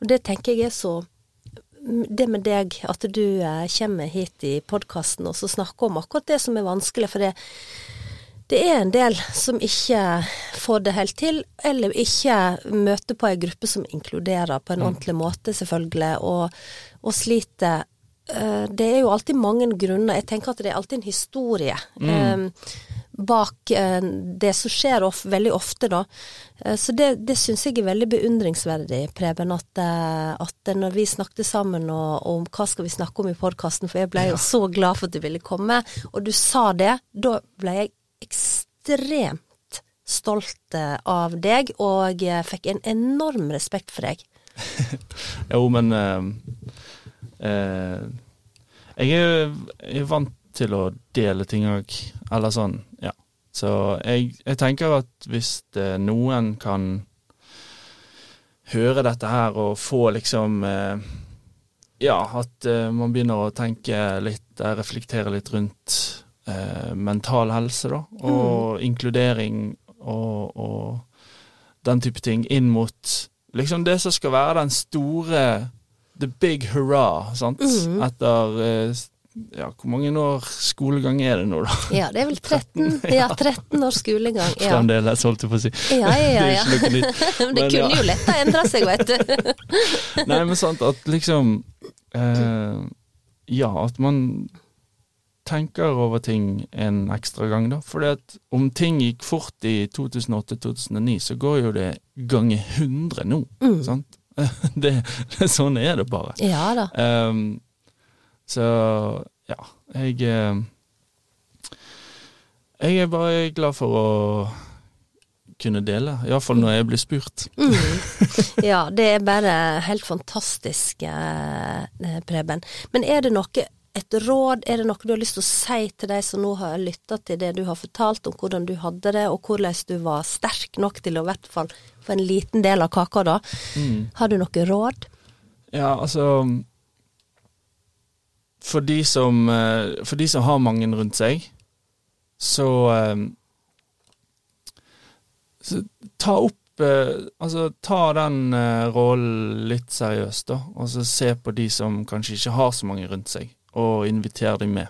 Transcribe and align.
det 0.00 0.22
tenker 0.26 0.56
jeg 0.56 0.70
er 0.70 0.76
så 0.76 1.00
det 1.82 2.28
med 2.30 2.44
deg, 2.46 2.76
at 2.86 3.06
du 3.10 3.42
eh, 3.42 3.64
kommer 3.74 4.10
hit 4.10 4.44
i 4.46 4.60
podkasten 4.60 5.26
og 5.26 5.34
så 5.38 5.50
snakker 5.50 5.88
om 5.88 5.98
akkurat 5.98 6.28
det 6.30 6.38
som 6.44 6.56
er 6.56 6.66
vanskelig, 6.66 7.10
for 7.10 7.24
det, 7.24 7.32
det 8.52 8.60
er 8.68 8.82
en 8.82 8.92
del 8.94 9.16
som 9.34 9.58
ikke 9.62 10.02
får 10.62 10.84
det 10.86 10.94
helt 10.94 11.16
til, 11.18 11.42
eller 11.64 11.94
ikke 11.98 12.36
møter 12.70 13.18
på 13.18 13.32
ei 13.32 13.40
gruppe 13.42 13.70
som 13.70 13.86
inkluderer 13.90 14.62
på 14.62 14.76
en 14.76 14.86
ordentlig 14.86 15.16
måte, 15.18 15.54
selvfølgelig, 15.56 16.12
og, 16.22 16.54
og 17.02 17.16
sliter. 17.16 17.88
Eh, 18.28 18.64
Det 18.70 18.86
er 18.86 19.00
jo 19.02 19.10
alltid 19.10 19.36
mange 19.36 19.66
grunner. 19.78 20.14
Jeg 20.20 20.26
tenker 20.26 20.50
at 20.52 20.58
det 20.62 20.70
er 20.70 20.76
alltid 20.78 20.98
en 21.00 21.08
historie 21.08 21.74
eh, 22.00 22.48
bak 23.12 23.70
eh, 23.70 24.00
det 24.40 24.52
som 24.56 24.70
skjer 24.72 25.02
of, 25.04 25.24
veldig 25.28 25.52
ofte, 25.52 25.88
da. 25.90 26.04
Eh, 26.64 26.76
Så 26.76 26.94
det, 26.96 27.26
det 27.26 27.36
syns 27.36 27.66
jeg 27.66 27.78
er 27.78 27.88
veldig 27.90 28.08
beundringsverdig, 28.14 29.02
Preben, 29.14 29.52
at, 29.52 29.78
eh, 29.78 30.32
at 30.40 30.72
når 30.74 30.94
vi 30.94 31.04
snakket 31.06 31.46
sammen 31.46 31.90
og, 31.90 32.22
og 32.26 32.36
om 32.42 32.46
hva 32.46 32.66
skal 32.70 32.86
vi 32.86 32.94
snakke 32.94 33.22
om 33.22 33.28
i 33.32 33.36
podkasten, 33.38 33.88
for 33.90 33.98
jeg 34.04 34.10
ble 34.14 34.28
jo 34.30 34.36
så 34.40 34.64
glad 34.72 34.96
for 35.00 35.10
at 35.10 35.12
du 35.16 35.20
ville 35.20 35.42
komme, 35.42 35.82
og 36.12 36.22
du 36.24 36.32
sa 36.32 36.70
det, 36.72 36.96
da 37.12 37.40
ble 37.60 37.74
jeg 37.82 37.92
ekstremt 38.22 39.82
stolt 40.08 40.74
eh, 40.78 40.96
av 41.04 41.36
deg, 41.40 41.74
og 41.82 42.22
fikk 42.48 42.66
en 42.72 42.80
enorm 42.96 43.50
respekt 43.54 43.90
for 43.94 44.06
deg. 44.08 44.22
Jo, 45.52 45.66
men 45.72 45.92
eh, 47.42 48.02
Jeg 48.96 49.18
er, 49.18 49.52
jo 49.98 50.06
vant 50.10 50.32
til 50.52 50.74
å 50.76 50.82
dele 51.16 51.46
ting 51.48 51.64
òg, 51.70 51.94
eller 52.30 52.52
sånn, 52.52 52.76
ja. 53.02 53.14
Så 53.52 53.70
jeg, 54.04 54.32
jeg 54.44 54.58
tenker 54.60 54.98
at 54.98 55.26
hvis 55.28 55.58
noen 56.00 56.54
kan 56.60 57.02
høre 58.72 59.04
dette 59.04 59.28
her 59.28 59.56
og 59.58 59.76
få 59.80 60.10
liksom 60.16 60.62
eh, 60.64 61.10
Ja, 62.02 62.18
at 62.40 62.66
eh, 62.66 62.88
man 62.94 63.12
begynner 63.14 63.46
å 63.46 63.54
tenke 63.54 63.98
litt, 64.24 64.58
reflektere 64.58 65.32
litt 65.34 65.52
rundt 65.52 65.98
eh, 66.48 66.92
mental 66.94 67.52
helse, 67.54 67.92
da, 67.92 68.02
og 68.26 68.82
inkludering 68.82 69.76
og, 70.00 70.56
og 70.56 71.86
den 71.86 72.02
type 72.02 72.22
ting 72.22 72.46
inn 72.50 72.70
mot 72.72 73.14
liksom 73.54 73.84
det 73.86 73.98
som 74.02 74.14
skal 74.14 74.34
være 74.34 74.60
den 74.60 74.72
store 74.74 75.44
The 76.22 76.30
big 76.42 76.68
hurrah 76.70 77.32
sant? 77.34 77.62
Etter 77.62 78.60
eh, 78.62 79.00
ja, 79.56 79.70
hvor 79.72 79.88
mange 79.88 80.10
år 80.20 80.44
skolegang 80.44 81.22
er 81.24 81.40
det 81.40 81.46
nå, 81.48 81.62
da? 81.64 81.76
Ja, 81.94 82.08
det 82.12 82.20
er 82.20 82.26
vel 82.28 82.36
13, 82.36 82.98
ja, 83.16 83.28
13 83.32 83.84
års 83.86 84.00
skolegang. 84.02 84.50
Ja, 84.60 84.74
Fremdeles, 84.74 85.24
holdt 85.24 85.44
jeg 85.44 85.52
på 85.52 85.56
å 85.56 85.62
si. 85.62 85.72
ja, 85.96 86.12
ja. 86.20 86.48
ja, 86.52 86.64
Det 86.68 86.76
er 86.76 86.82
ikke 86.82 86.90
noe 86.90 86.96
nytt. 86.98 87.22
Men 87.40 87.54
det 87.56 87.68
kunne 87.70 87.80
ja. 87.80 87.88
jo 87.96 88.08
lett 88.10 88.26
ha 88.28 88.36
endra 88.44 88.64
seg, 88.68 88.86
vet 88.88 89.06
du. 89.08 89.16
Nei, 90.28 90.42
men 90.44 90.58
sant 90.58 90.84
at 90.84 91.08
liksom 91.08 91.54
eh, 92.18 92.82
Ja, 93.52 93.72
at 93.86 93.98
man 94.02 94.20
tenker 95.48 95.96
over 95.98 96.20
ting 96.22 96.66
en 96.70 97.06
ekstra 97.10 97.48
gang, 97.50 97.70
da. 97.72 97.80
For 97.82 98.04
om 98.54 98.68
ting 98.70 99.00
gikk 99.02 99.24
fort 99.26 99.66
i 99.66 99.88
2008-2009, 99.96 101.16
så 101.24 101.38
går 101.40 101.62
jo 101.64 101.72
det 101.74 101.90
ganger 102.30 102.60
100 102.76 103.26
nå. 103.32 103.46
Sant? 103.82 104.20
Det, 104.82 104.94
sånn 105.50 105.76
er 105.80 105.98
det 106.00 106.08
bare. 106.10 106.34
Ja 106.42 106.72
da. 106.78 106.88
Um, 106.96 107.60
så 108.48 108.64
ja, 109.48 109.58
jeg 109.94 110.22
eh, 110.26 110.60
Jeg 112.82 112.98
er 113.04 113.10
bare 113.10 113.50
glad 113.54 113.76
for 113.78 113.94
å 113.94 114.06
kunne 115.62 115.82
dele, 115.86 116.16
iallfall 116.26 116.58
når 116.58 116.72
jeg 116.74 116.86
blir 116.90 117.00
spurt. 117.00 117.46
Ja, 118.62 118.86
det 118.94 119.04
er 119.16 119.24
bare 119.26 119.52
helt 119.86 120.04
fantastisk, 120.06 121.02
eh, 121.06 122.18
Preben. 122.26 122.62
Men 122.94 123.04
er 123.04 123.22
det 123.24 123.32
noe, 123.34 123.64
et 123.92 124.14
råd, 124.24 124.62
er 124.64 124.80
det 124.80 124.86
noe 124.88 125.04
du 125.04 125.12
har 125.12 125.20
lyst 125.20 125.36
til 125.36 125.42
å 125.42 125.44
si 125.44 125.90
til 126.00 126.08
de 126.08 126.18
som 126.24 126.40
nå 126.40 126.54
har 126.56 126.80
lytta 126.80 127.18
til 127.20 127.36
det 127.42 127.50
du 127.58 127.64
har 127.68 127.76
fortalt 127.76 128.26
om 128.30 128.36
hvordan 128.40 128.64
du 128.68 128.74
hadde 128.80 129.12
det, 129.12 129.26
og 129.28 129.44
hvordan 129.44 129.74
du 129.88 129.98
var 130.04 130.24
sterk 130.24 130.78
nok 130.80 131.02
til 131.04 131.20
å 131.20 131.24
i 131.26 131.28
hvert 131.28 131.48
fall 131.52 131.68
få 132.00 132.14
en 132.14 132.24
liten 132.24 132.64
del 132.64 132.80
av 132.84 132.88
kaka 132.94 133.24
da? 133.28 133.34
Har 134.16 134.32
du 134.32 134.38
noe 134.40 134.64
råd? 134.68 135.08
Ja, 135.72 135.94
altså 135.96 136.24
For 138.62 138.80
de 138.80 139.02
som, 139.04 139.48
eh, 139.50 140.04
for 140.04 140.16
de 140.16 140.28
som 140.28 140.44
har 140.46 140.58
mange 140.62 140.86
rundt 140.86 141.16
seg, 141.18 141.42
så, 142.38 142.68
eh, 142.94 143.16
så 145.60 145.82
ta 146.16 146.36
opp 146.38 146.80
eh, 146.80 147.26
Altså 147.42 147.72
ta 147.82 148.12
den 148.16 148.54
rollen 148.94 149.68
litt 149.68 149.90
seriøst, 149.92 150.46
da. 150.48 150.62
Og 150.74 150.88
så 150.88 151.04
se 151.04 151.34
på 151.34 151.52
de 151.52 151.68
som 151.68 152.04
kanskje 152.06 152.38
ikke 152.38 152.54
har 152.56 152.70
så 152.72 152.86
mange 152.86 153.08
rundt 153.10 153.28
seg, 153.28 153.50
og 153.72 154.08
invitere 154.08 154.58
dem 154.62 154.74
med. 154.76 154.86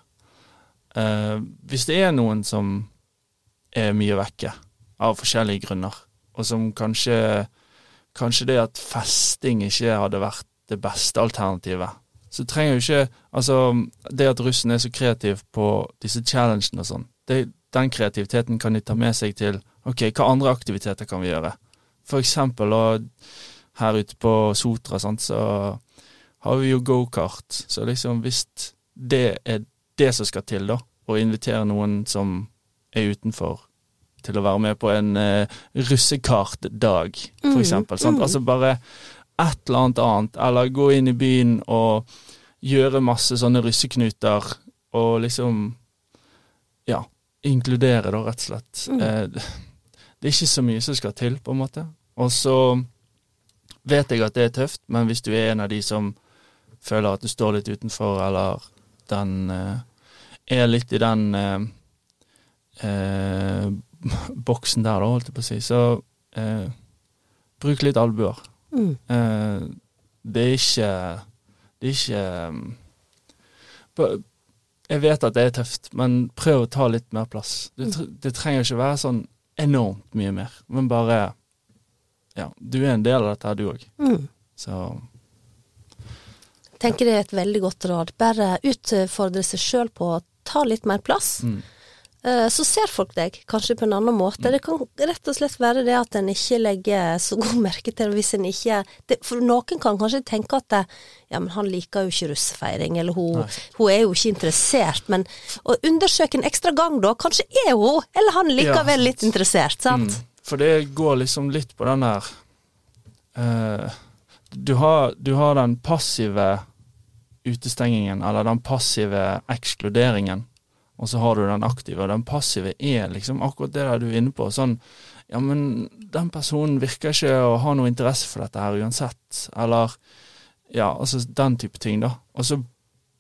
Eh, 0.97 1.39
hvis 1.69 1.87
det 1.89 2.03
er 2.03 2.15
noen 2.15 2.43
som 2.45 2.75
er 3.73 3.95
mye 3.97 4.17
vekke 4.19 4.53
av 5.03 5.17
forskjellige 5.19 5.67
grunner, 5.67 5.95
og 6.35 6.47
som 6.49 6.71
kanskje 6.73 7.47
Kanskje 8.13 8.45
det 8.45 8.59
at 8.61 8.77
festing 8.77 9.63
ikke 9.65 9.95
hadde 9.97 10.19
vært 10.21 10.45
det 10.69 10.77
beste 10.85 11.17
alternativet. 11.21 11.89
Så 12.29 12.45
trenger 12.45 12.75
jo 12.75 12.83
ikke 12.83 13.09
Altså, 13.33 13.55
det 14.11 14.27
at 14.29 14.41
russen 14.41 14.71
er 14.71 14.79
så 14.79 14.91
kreativ 14.93 15.41
på 15.53 15.89
disse 16.03 16.21
challengene 16.21 16.85
og 16.85 16.87
sånn, 16.87 17.07
den 17.73 17.91
kreativiteten 17.91 18.59
kan 18.59 18.75
de 18.75 18.81
ta 18.81 18.95
med 18.95 19.17
seg 19.17 19.33
til 19.39 19.63
OK, 19.89 20.11
hva 20.13 20.29
andre 20.29 20.53
aktiviteter 20.53 21.09
kan 21.09 21.23
vi 21.23 21.31
gjøre? 21.31 21.55
For 22.05 22.21
eksempel 22.21 22.73
og 22.77 23.07
her 23.81 23.97
ute 23.97 24.17
på 24.21 24.53
Sotra, 24.55 24.99
sant, 25.01 25.23
så 25.25 25.39
har 26.43 26.57
vi 26.59 26.73
jo 26.73 26.81
gokart. 26.83 27.65
Så 27.69 27.85
liksom 27.87 28.23
hvis 28.25 28.45
det 28.95 29.39
er 29.45 29.65
det 29.99 30.13
som 30.15 30.27
skal 30.27 30.45
til, 30.49 30.67
da, 30.71 30.79
å 31.07 31.19
invitere 31.19 31.65
noen 31.69 32.03
som 32.09 32.49
er 32.95 33.13
utenfor 33.15 33.67
til 34.23 34.39
å 34.39 34.45
være 34.45 34.63
med 34.63 34.79
på 34.79 34.91
en 34.93 35.17
uh, 35.19 35.61
russekartdag, 35.75 37.19
for 37.43 37.63
eksempel. 37.63 37.99
Sant? 37.99 38.23
Altså 38.23 38.43
bare 38.45 38.77
et 39.41 39.69
eller 39.69 39.79
annet 39.79 40.03
annet, 40.03 40.39
eller 40.47 40.75
gå 40.75 40.91
inn 40.95 41.11
i 41.11 41.17
byen 41.17 41.57
og 41.67 42.11
gjøre 42.63 43.03
masse 43.03 43.39
sånne 43.41 43.63
russeknuter, 43.65 44.53
og 44.99 45.23
liksom 45.27 45.71
Ja, 46.87 47.05
inkludere, 47.47 48.11
da, 48.11 48.19
rett 48.27 48.41
og 48.41 48.47
slett. 48.49 48.81
Eh, 48.91 49.29
det 49.31 50.27
er 50.27 50.33
ikke 50.35 50.49
så 50.51 50.65
mye 50.67 50.81
som 50.83 50.97
skal 50.99 51.13
til, 51.15 51.37
på 51.39 51.55
en 51.55 51.61
måte. 51.61 51.85
Og 52.19 52.33
så 52.35 52.55
vet 53.87 54.11
jeg 54.11 54.25
at 54.27 54.35
det 54.35 54.49
er 54.49 54.57
tøft, 54.57 54.81
men 54.91 55.07
hvis 55.07 55.23
du 55.23 55.31
er 55.31 55.53
en 55.53 55.63
av 55.63 55.71
de 55.71 55.79
som 55.83 56.11
føler 56.83 57.15
at 57.17 57.23
du 57.23 57.29
står 57.31 57.57
litt 57.59 57.69
utenfor, 57.71 58.19
eller 58.27 58.63
den 59.13 59.51
eh, 59.55 59.77
er 60.59 60.67
litt 60.71 60.93
i 60.93 61.01
den 61.03 61.23
eh, 61.39 61.67
eh, 62.89 63.69
boksen 64.35 64.83
der, 64.87 64.99
da, 65.03 65.07
holdt 65.13 65.29
jeg 65.31 65.37
på 65.37 65.45
å 65.45 65.47
si, 65.47 65.61
så 65.63 65.83
bruk 67.63 67.83
litt 67.85 67.99
albuer. 68.01 68.39
Mm. 68.73 68.95
Det 70.25 70.43
er 70.49 70.55
ikke 70.57 70.89
Det 71.77 71.91
er 71.91 71.99
ikke 71.99 72.23
Jeg 74.89 75.03
vet 75.03 75.27
at 75.29 75.35
det 75.37 75.45
er 75.45 75.53
tøft, 75.59 75.91
men 75.93 76.31
prøv 76.41 76.65
å 76.65 76.71
ta 76.73 76.87
litt 76.89 77.07
mer 77.13 77.29
plass. 77.29 77.71
Det, 77.77 77.91
tr- 77.93 78.09
det 78.25 78.33
trenger 78.37 78.65
ikke 78.65 78.81
være 78.81 78.97
sånn 79.05 79.21
enormt 79.61 80.17
mye 80.17 80.33
mer, 80.33 80.57
men 80.73 80.89
bare 80.89 81.21
Ja, 82.37 82.49
du 82.57 82.79
er 82.81 82.95
en 82.95 83.05
del 83.05 83.21
av 83.21 83.35
dette, 83.35 83.53
du 83.61 83.67
òg. 83.75 83.85
Mm. 84.01 84.23
Så 84.57 84.79
tenker 86.83 87.09
det 87.09 87.15
er 87.15 87.25
et 87.27 87.37
veldig 87.43 87.63
godt 87.65 87.87
råd. 87.91 88.17
Bare 88.21 88.57
utfordre 88.67 89.45
seg 89.47 89.63
sjøl 89.63 89.93
på 89.95 90.17
å 90.17 90.25
ta 90.49 90.65
litt 90.67 90.89
mer 90.89 91.03
plass. 91.05 91.39
mm. 91.47 91.63
Eh, 92.25 92.49
Så 92.49 92.63
ser 92.63 92.87
folk 92.87 93.17
deg 93.17 93.41
kanskje 93.51 93.75
på 93.75 93.87
en 93.89 93.97
annen 93.97 94.15
måte. 94.15 94.51
Det 94.55 94.61
kan 94.63 94.79
rett 94.79 95.29
og 95.29 95.35
slett 95.35 95.57
være 95.59 95.83
det 95.83 95.97
at 95.99 96.15
en 96.15 96.29
ikke 96.31 96.61
legger 96.61 97.19
så 97.19 97.35
god 97.41 97.57
merke 97.65 97.91
til 97.91 98.13
det 98.13 98.15
hvis 98.15 98.35
en 98.37 98.47
ikke 98.47 98.83
det, 99.11 99.19
For 99.27 99.43
noen 99.43 99.81
kan 99.83 99.99
kanskje 99.99 100.23
tenke 100.31 100.61
at 100.61 100.69
det, 100.71 100.85
ja, 101.35 101.41
men 101.41 101.51
han 101.57 101.67
liker 101.67 102.07
jo 102.07 102.15
ikke 102.15 102.31
russefeiring, 102.31 103.01
eller 103.03 103.17
hun, 103.17 103.43
hun 103.79 103.91
er 103.91 104.05
jo 104.05 104.15
ikke 104.15 104.37
interessert. 104.37 105.11
Men 105.11 105.27
å 105.67 105.75
undersøke 105.83 106.39
en 106.39 106.47
ekstra 106.47 106.71
gang, 106.79 107.01
da. 107.03 107.17
Kanskje 107.19 107.49
er 107.67 107.75
hun, 107.75 108.07
eller 108.15 108.39
han 108.39 108.55
likevel 108.55 109.03
Ja, 109.03 109.07
litt 109.09 109.27
interessert, 109.27 109.83
sant? 109.83 110.15
Mm. 110.15 110.31
For 110.47 110.63
det 110.63 110.95
går 110.95 111.25
liksom 111.25 111.51
litt 111.55 111.75
på 111.79 111.87
den 111.91 112.07
der 112.07 112.31
uh, 113.39 113.91
du, 114.51 114.75
har, 114.79 115.15
du 115.19 115.35
har 115.39 115.55
den 115.59 115.77
passive 115.83 116.61
utestengingen, 117.45 118.23
eller 118.23 118.45
den 118.45 118.61
passive 118.63 119.41
ekskluderingen, 119.51 120.45
og 121.03 121.09
så 121.09 121.19
har 121.19 121.37
du 121.37 121.47
den 121.47 121.65
aktive. 121.67 122.05
Og 122.05 122.11
den 122.13 122.23
passive 122.23 122.75
er 122.79 123.11
liksom 123.11 123.43
akkurat 123.43 123.73
det 123.75 123.87
der 123.89 124.03
du 124.03 124.07
er 124.11 124.21
inne 124.21 124.35
på. 124.35 124.51
Sånn 124.55 124.79
Ja, 125.33 125.41
men 125.41 125.89
den 126.13 126.29
personen 126.31 126.77
virker 126.83 127.15
ikke 127.15 127.33
å 127.41 127.57
ha 127.63 127.73
noe 127.75 127.89
interesse 127.89 128.29
for 128.29 128.45
dette 128.45 128.61
her 128.61 128.79
uansett. 128.79 129.49
Eller 129.57 129.97
Ja, 130.73 130.93
altså 130.93 131.19
den 131.27 131.57
type 131.59 131.79
ting, 131.79 132.01
da. 132.01 132.15
Og 132.35 132.45
så 132.45 132.63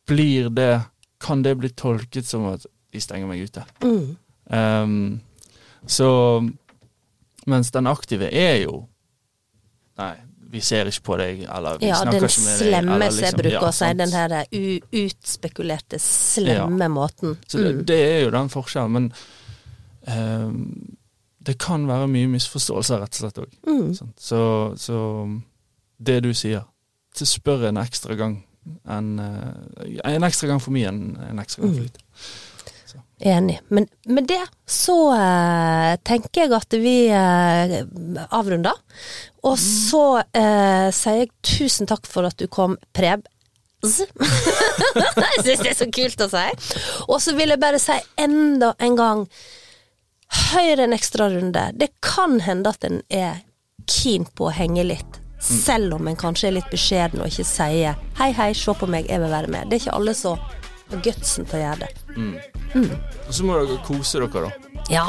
blir 0.06 0.50
det 0.50 0.84
Kan 1.22 1.42
det 1.42 1.56
bli 1.58 1.70
tolket 1.70 2.26
som 2.26 2.46
at 2.50 2.66
de 2.92 3.00
stenger 3.00 3.26
meg 3.26 3.46
ute. 3.46 3.64
Mm. 3.82 4.16
Um, 4.46 5.20
så 5.86 6.42
Mens 7.46 7.70
den 7.70 7.86
aktive 7.86 8.28
er 8.30 8.62
jo 8.62 8.86
Nei, 9.98 10.14
vi 10.52 10.60
ser 10.60 10.84
ikke 10.90 11.02
på 11.06 11.16
deg, 11.18 11.38
eller 11.48 11.78
vi 11.80 11.86
Ja, 11.88 11.96
snakker 12.02 12.26
ikke 12.28 12.44
med 12.44 12.58
deg. 12.58 12.66
slemme, 12.68 12.98
den 13.00 13.12
som 13.12 13.22
jeg 13.24 13.32
liksom- 13.32 13.38
bruker 13.40 13.56
ja, 13.56 13.68
å 13.68 13.72
si. 13.72 13.92
Den 13.94 14.12
her 14.12 14.32
utspekulerte, 15.02 15.98
slemme 15.98 16.88
måten. 16.92 17.36
Så 17.48 17.58
det, 17.62 17.74
Mm. 17.76 17.84
det 17.86 17.98
er 17.98 18.20
jo 18.24 18.30
den 18.30 18.48
forskjellen, 18.48 18.90
men 18.92 19.12
ehm, 20.06 20.96
det 21.42 21.58
kan 21.58 21.86
være 21.86 22.08
mye 22.08 22.28
misforståelser, 22.28 23.00
rett 23.00 23.22
og 23.22 23.32
slett 23.32 23.38
òg. 23.42 23.52
Mm. 23.66 24.12
Så, 24.18 24.76
så 24.76 25.42
det 26.02 26.22
du 26.22 26.32
sier, 26.34 26.64
så 27.14 27.26
spør 27.26 27.68
en 27.68 27.76
ekstra 27.82 28.16
gang 28.16 28.42
en, 28.88 29.18
eh, 29.18 30.14
en 30.14 30.22
ekstra 30.22 30.46
gang 30.46 30.60
for 30.62 30.70
mye 30.70 30.86
enn 30.86 31.16
en 31.30 31.38
ekstra 31.42 31.62
gang 31.62 31.70
Mm. 31.72 31.76
for 31.76 31.82
lite. 31.82 31.98
Enig. 33.22 33.60
Men 33.68 33.86
med 34.04 34.26
det 34.26 34.42
så 34.66 34.96
eh, 35.14 35.92
tenker 36.02 36.44
jeg 36.44 36.54
at 36.56 36.74
vi 36.82 36.96
eh, 37.06 37.76
avrunder. 38.34 38.78
Og 39.46 39.58
så 39.60 40.22
eh, 40.22 40.88
sier 40.94 41.22
jeg 41.22 41.30
tusen 41.46 41.90
takk 41.90 42.08
for 42.10 42.26
at 42.26 42.38
du 42.40 42.48
kom, 42.50 42.76
Preb. 42.94 43.28
Jeg 43.82 45.40
syns 45.42 45.62
det 45.64 45.70
er 45.72 45.74
så 45.74 45.88
kult 45.90 46.20
å 46.22 46.28
si. 46.30 46.42
Og 47.08 47.16
så 47.22 47.32
vil 47.34 47.50
jeg 47.50 47.58
bare 47.58 47.80
si 47.82 47.96
enda 48.14 48.76
en 48.78 48.94
gang 48.94 49.24
Hør 50.52 50.80
en 50.80 50.94
ekstra 50.96 51.26
runde. 51.28 51.64
Det 51.76 51.90
kan 52.00 52.38
hende 52.40 52.70
at 52.70 52.86
en 52.86 53.02
er 53.12 53.42
keen 53.90 54.24
på 54.24 54.46
å 54.48 54.54
henge 54.54 54.86
litt. 54.86 55.18
Selv 55.42 55.98
om 55.98 56.08
en 56.08 56.16
kanskje 56.16 56.48
er 56.48 56.54
litt 56.56 56.70
beskjeden 56.72 57.20
og 57.20 57.28
ikke 57.28 57.44
sier 57.44 57.98
'hei, 58.16 58.30
hei, 58.32 58.52
se 58.54 58.72
på 58.72 58.86
meg, 58.88 59.10
jeg 59.10 59.20
vil 59.20 59.34
være 59.34 59.50
med'. 59.52 59.68
Det 59.68 59.76
er 59.76 59.82
ikke 59.82 59.98
alle 59.98 60.14
som 60.14 60.38
har 60.96 61.02
gutsen 61.04 61.46
til 61.48 61.58
å 61.58 61.62
gjøre 61.62 61.86
det. 61.86 61.90
Og 63.28 63.32
så 63.34 63.46
må 63.46 63.58
dere 63.60 63.78
kose 63.86 64.22
dere, 64.22 64.48
da. 64.48 64.50
Ja. 64.90 65.06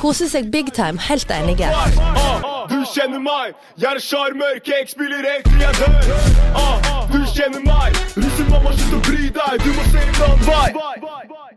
Kose 0.00 0.28
seg 0.28 0.50
big 0.52 0.72
time. 0.76 1.00
Helt 1.08 1.30
enige. 1.30 1.68
Ah, 1.72 2.66
du 2.70 2.78
kjenner 2.92 3.22
meg, 3.22 3.54
jeg 3.80 3.88
er 3.90 4.02
sjarmør, 4.02 4.60
cake 4.64 4.90
spiller 4.92 5.24
helt 5.28 5.48
til 5.48 5.60
jeg 5.60 5.74
dør. 5.80 5.96
Ah, 6.56 7.06
du 7.12 7.18
kjenner 7.32 7.64
meg, 7.66 7.98
russemamma, 8.16 8.74
slutt 8.78 8.98
å 8.98 9.02
bry 9.08 9.28
deg, 9.40 9.66
du 9.66 9.72
må 9.76 9.88
se 9.90 10.06
en 10.06 10.22
annen 10.28 10.46
vei. 10.48 11.51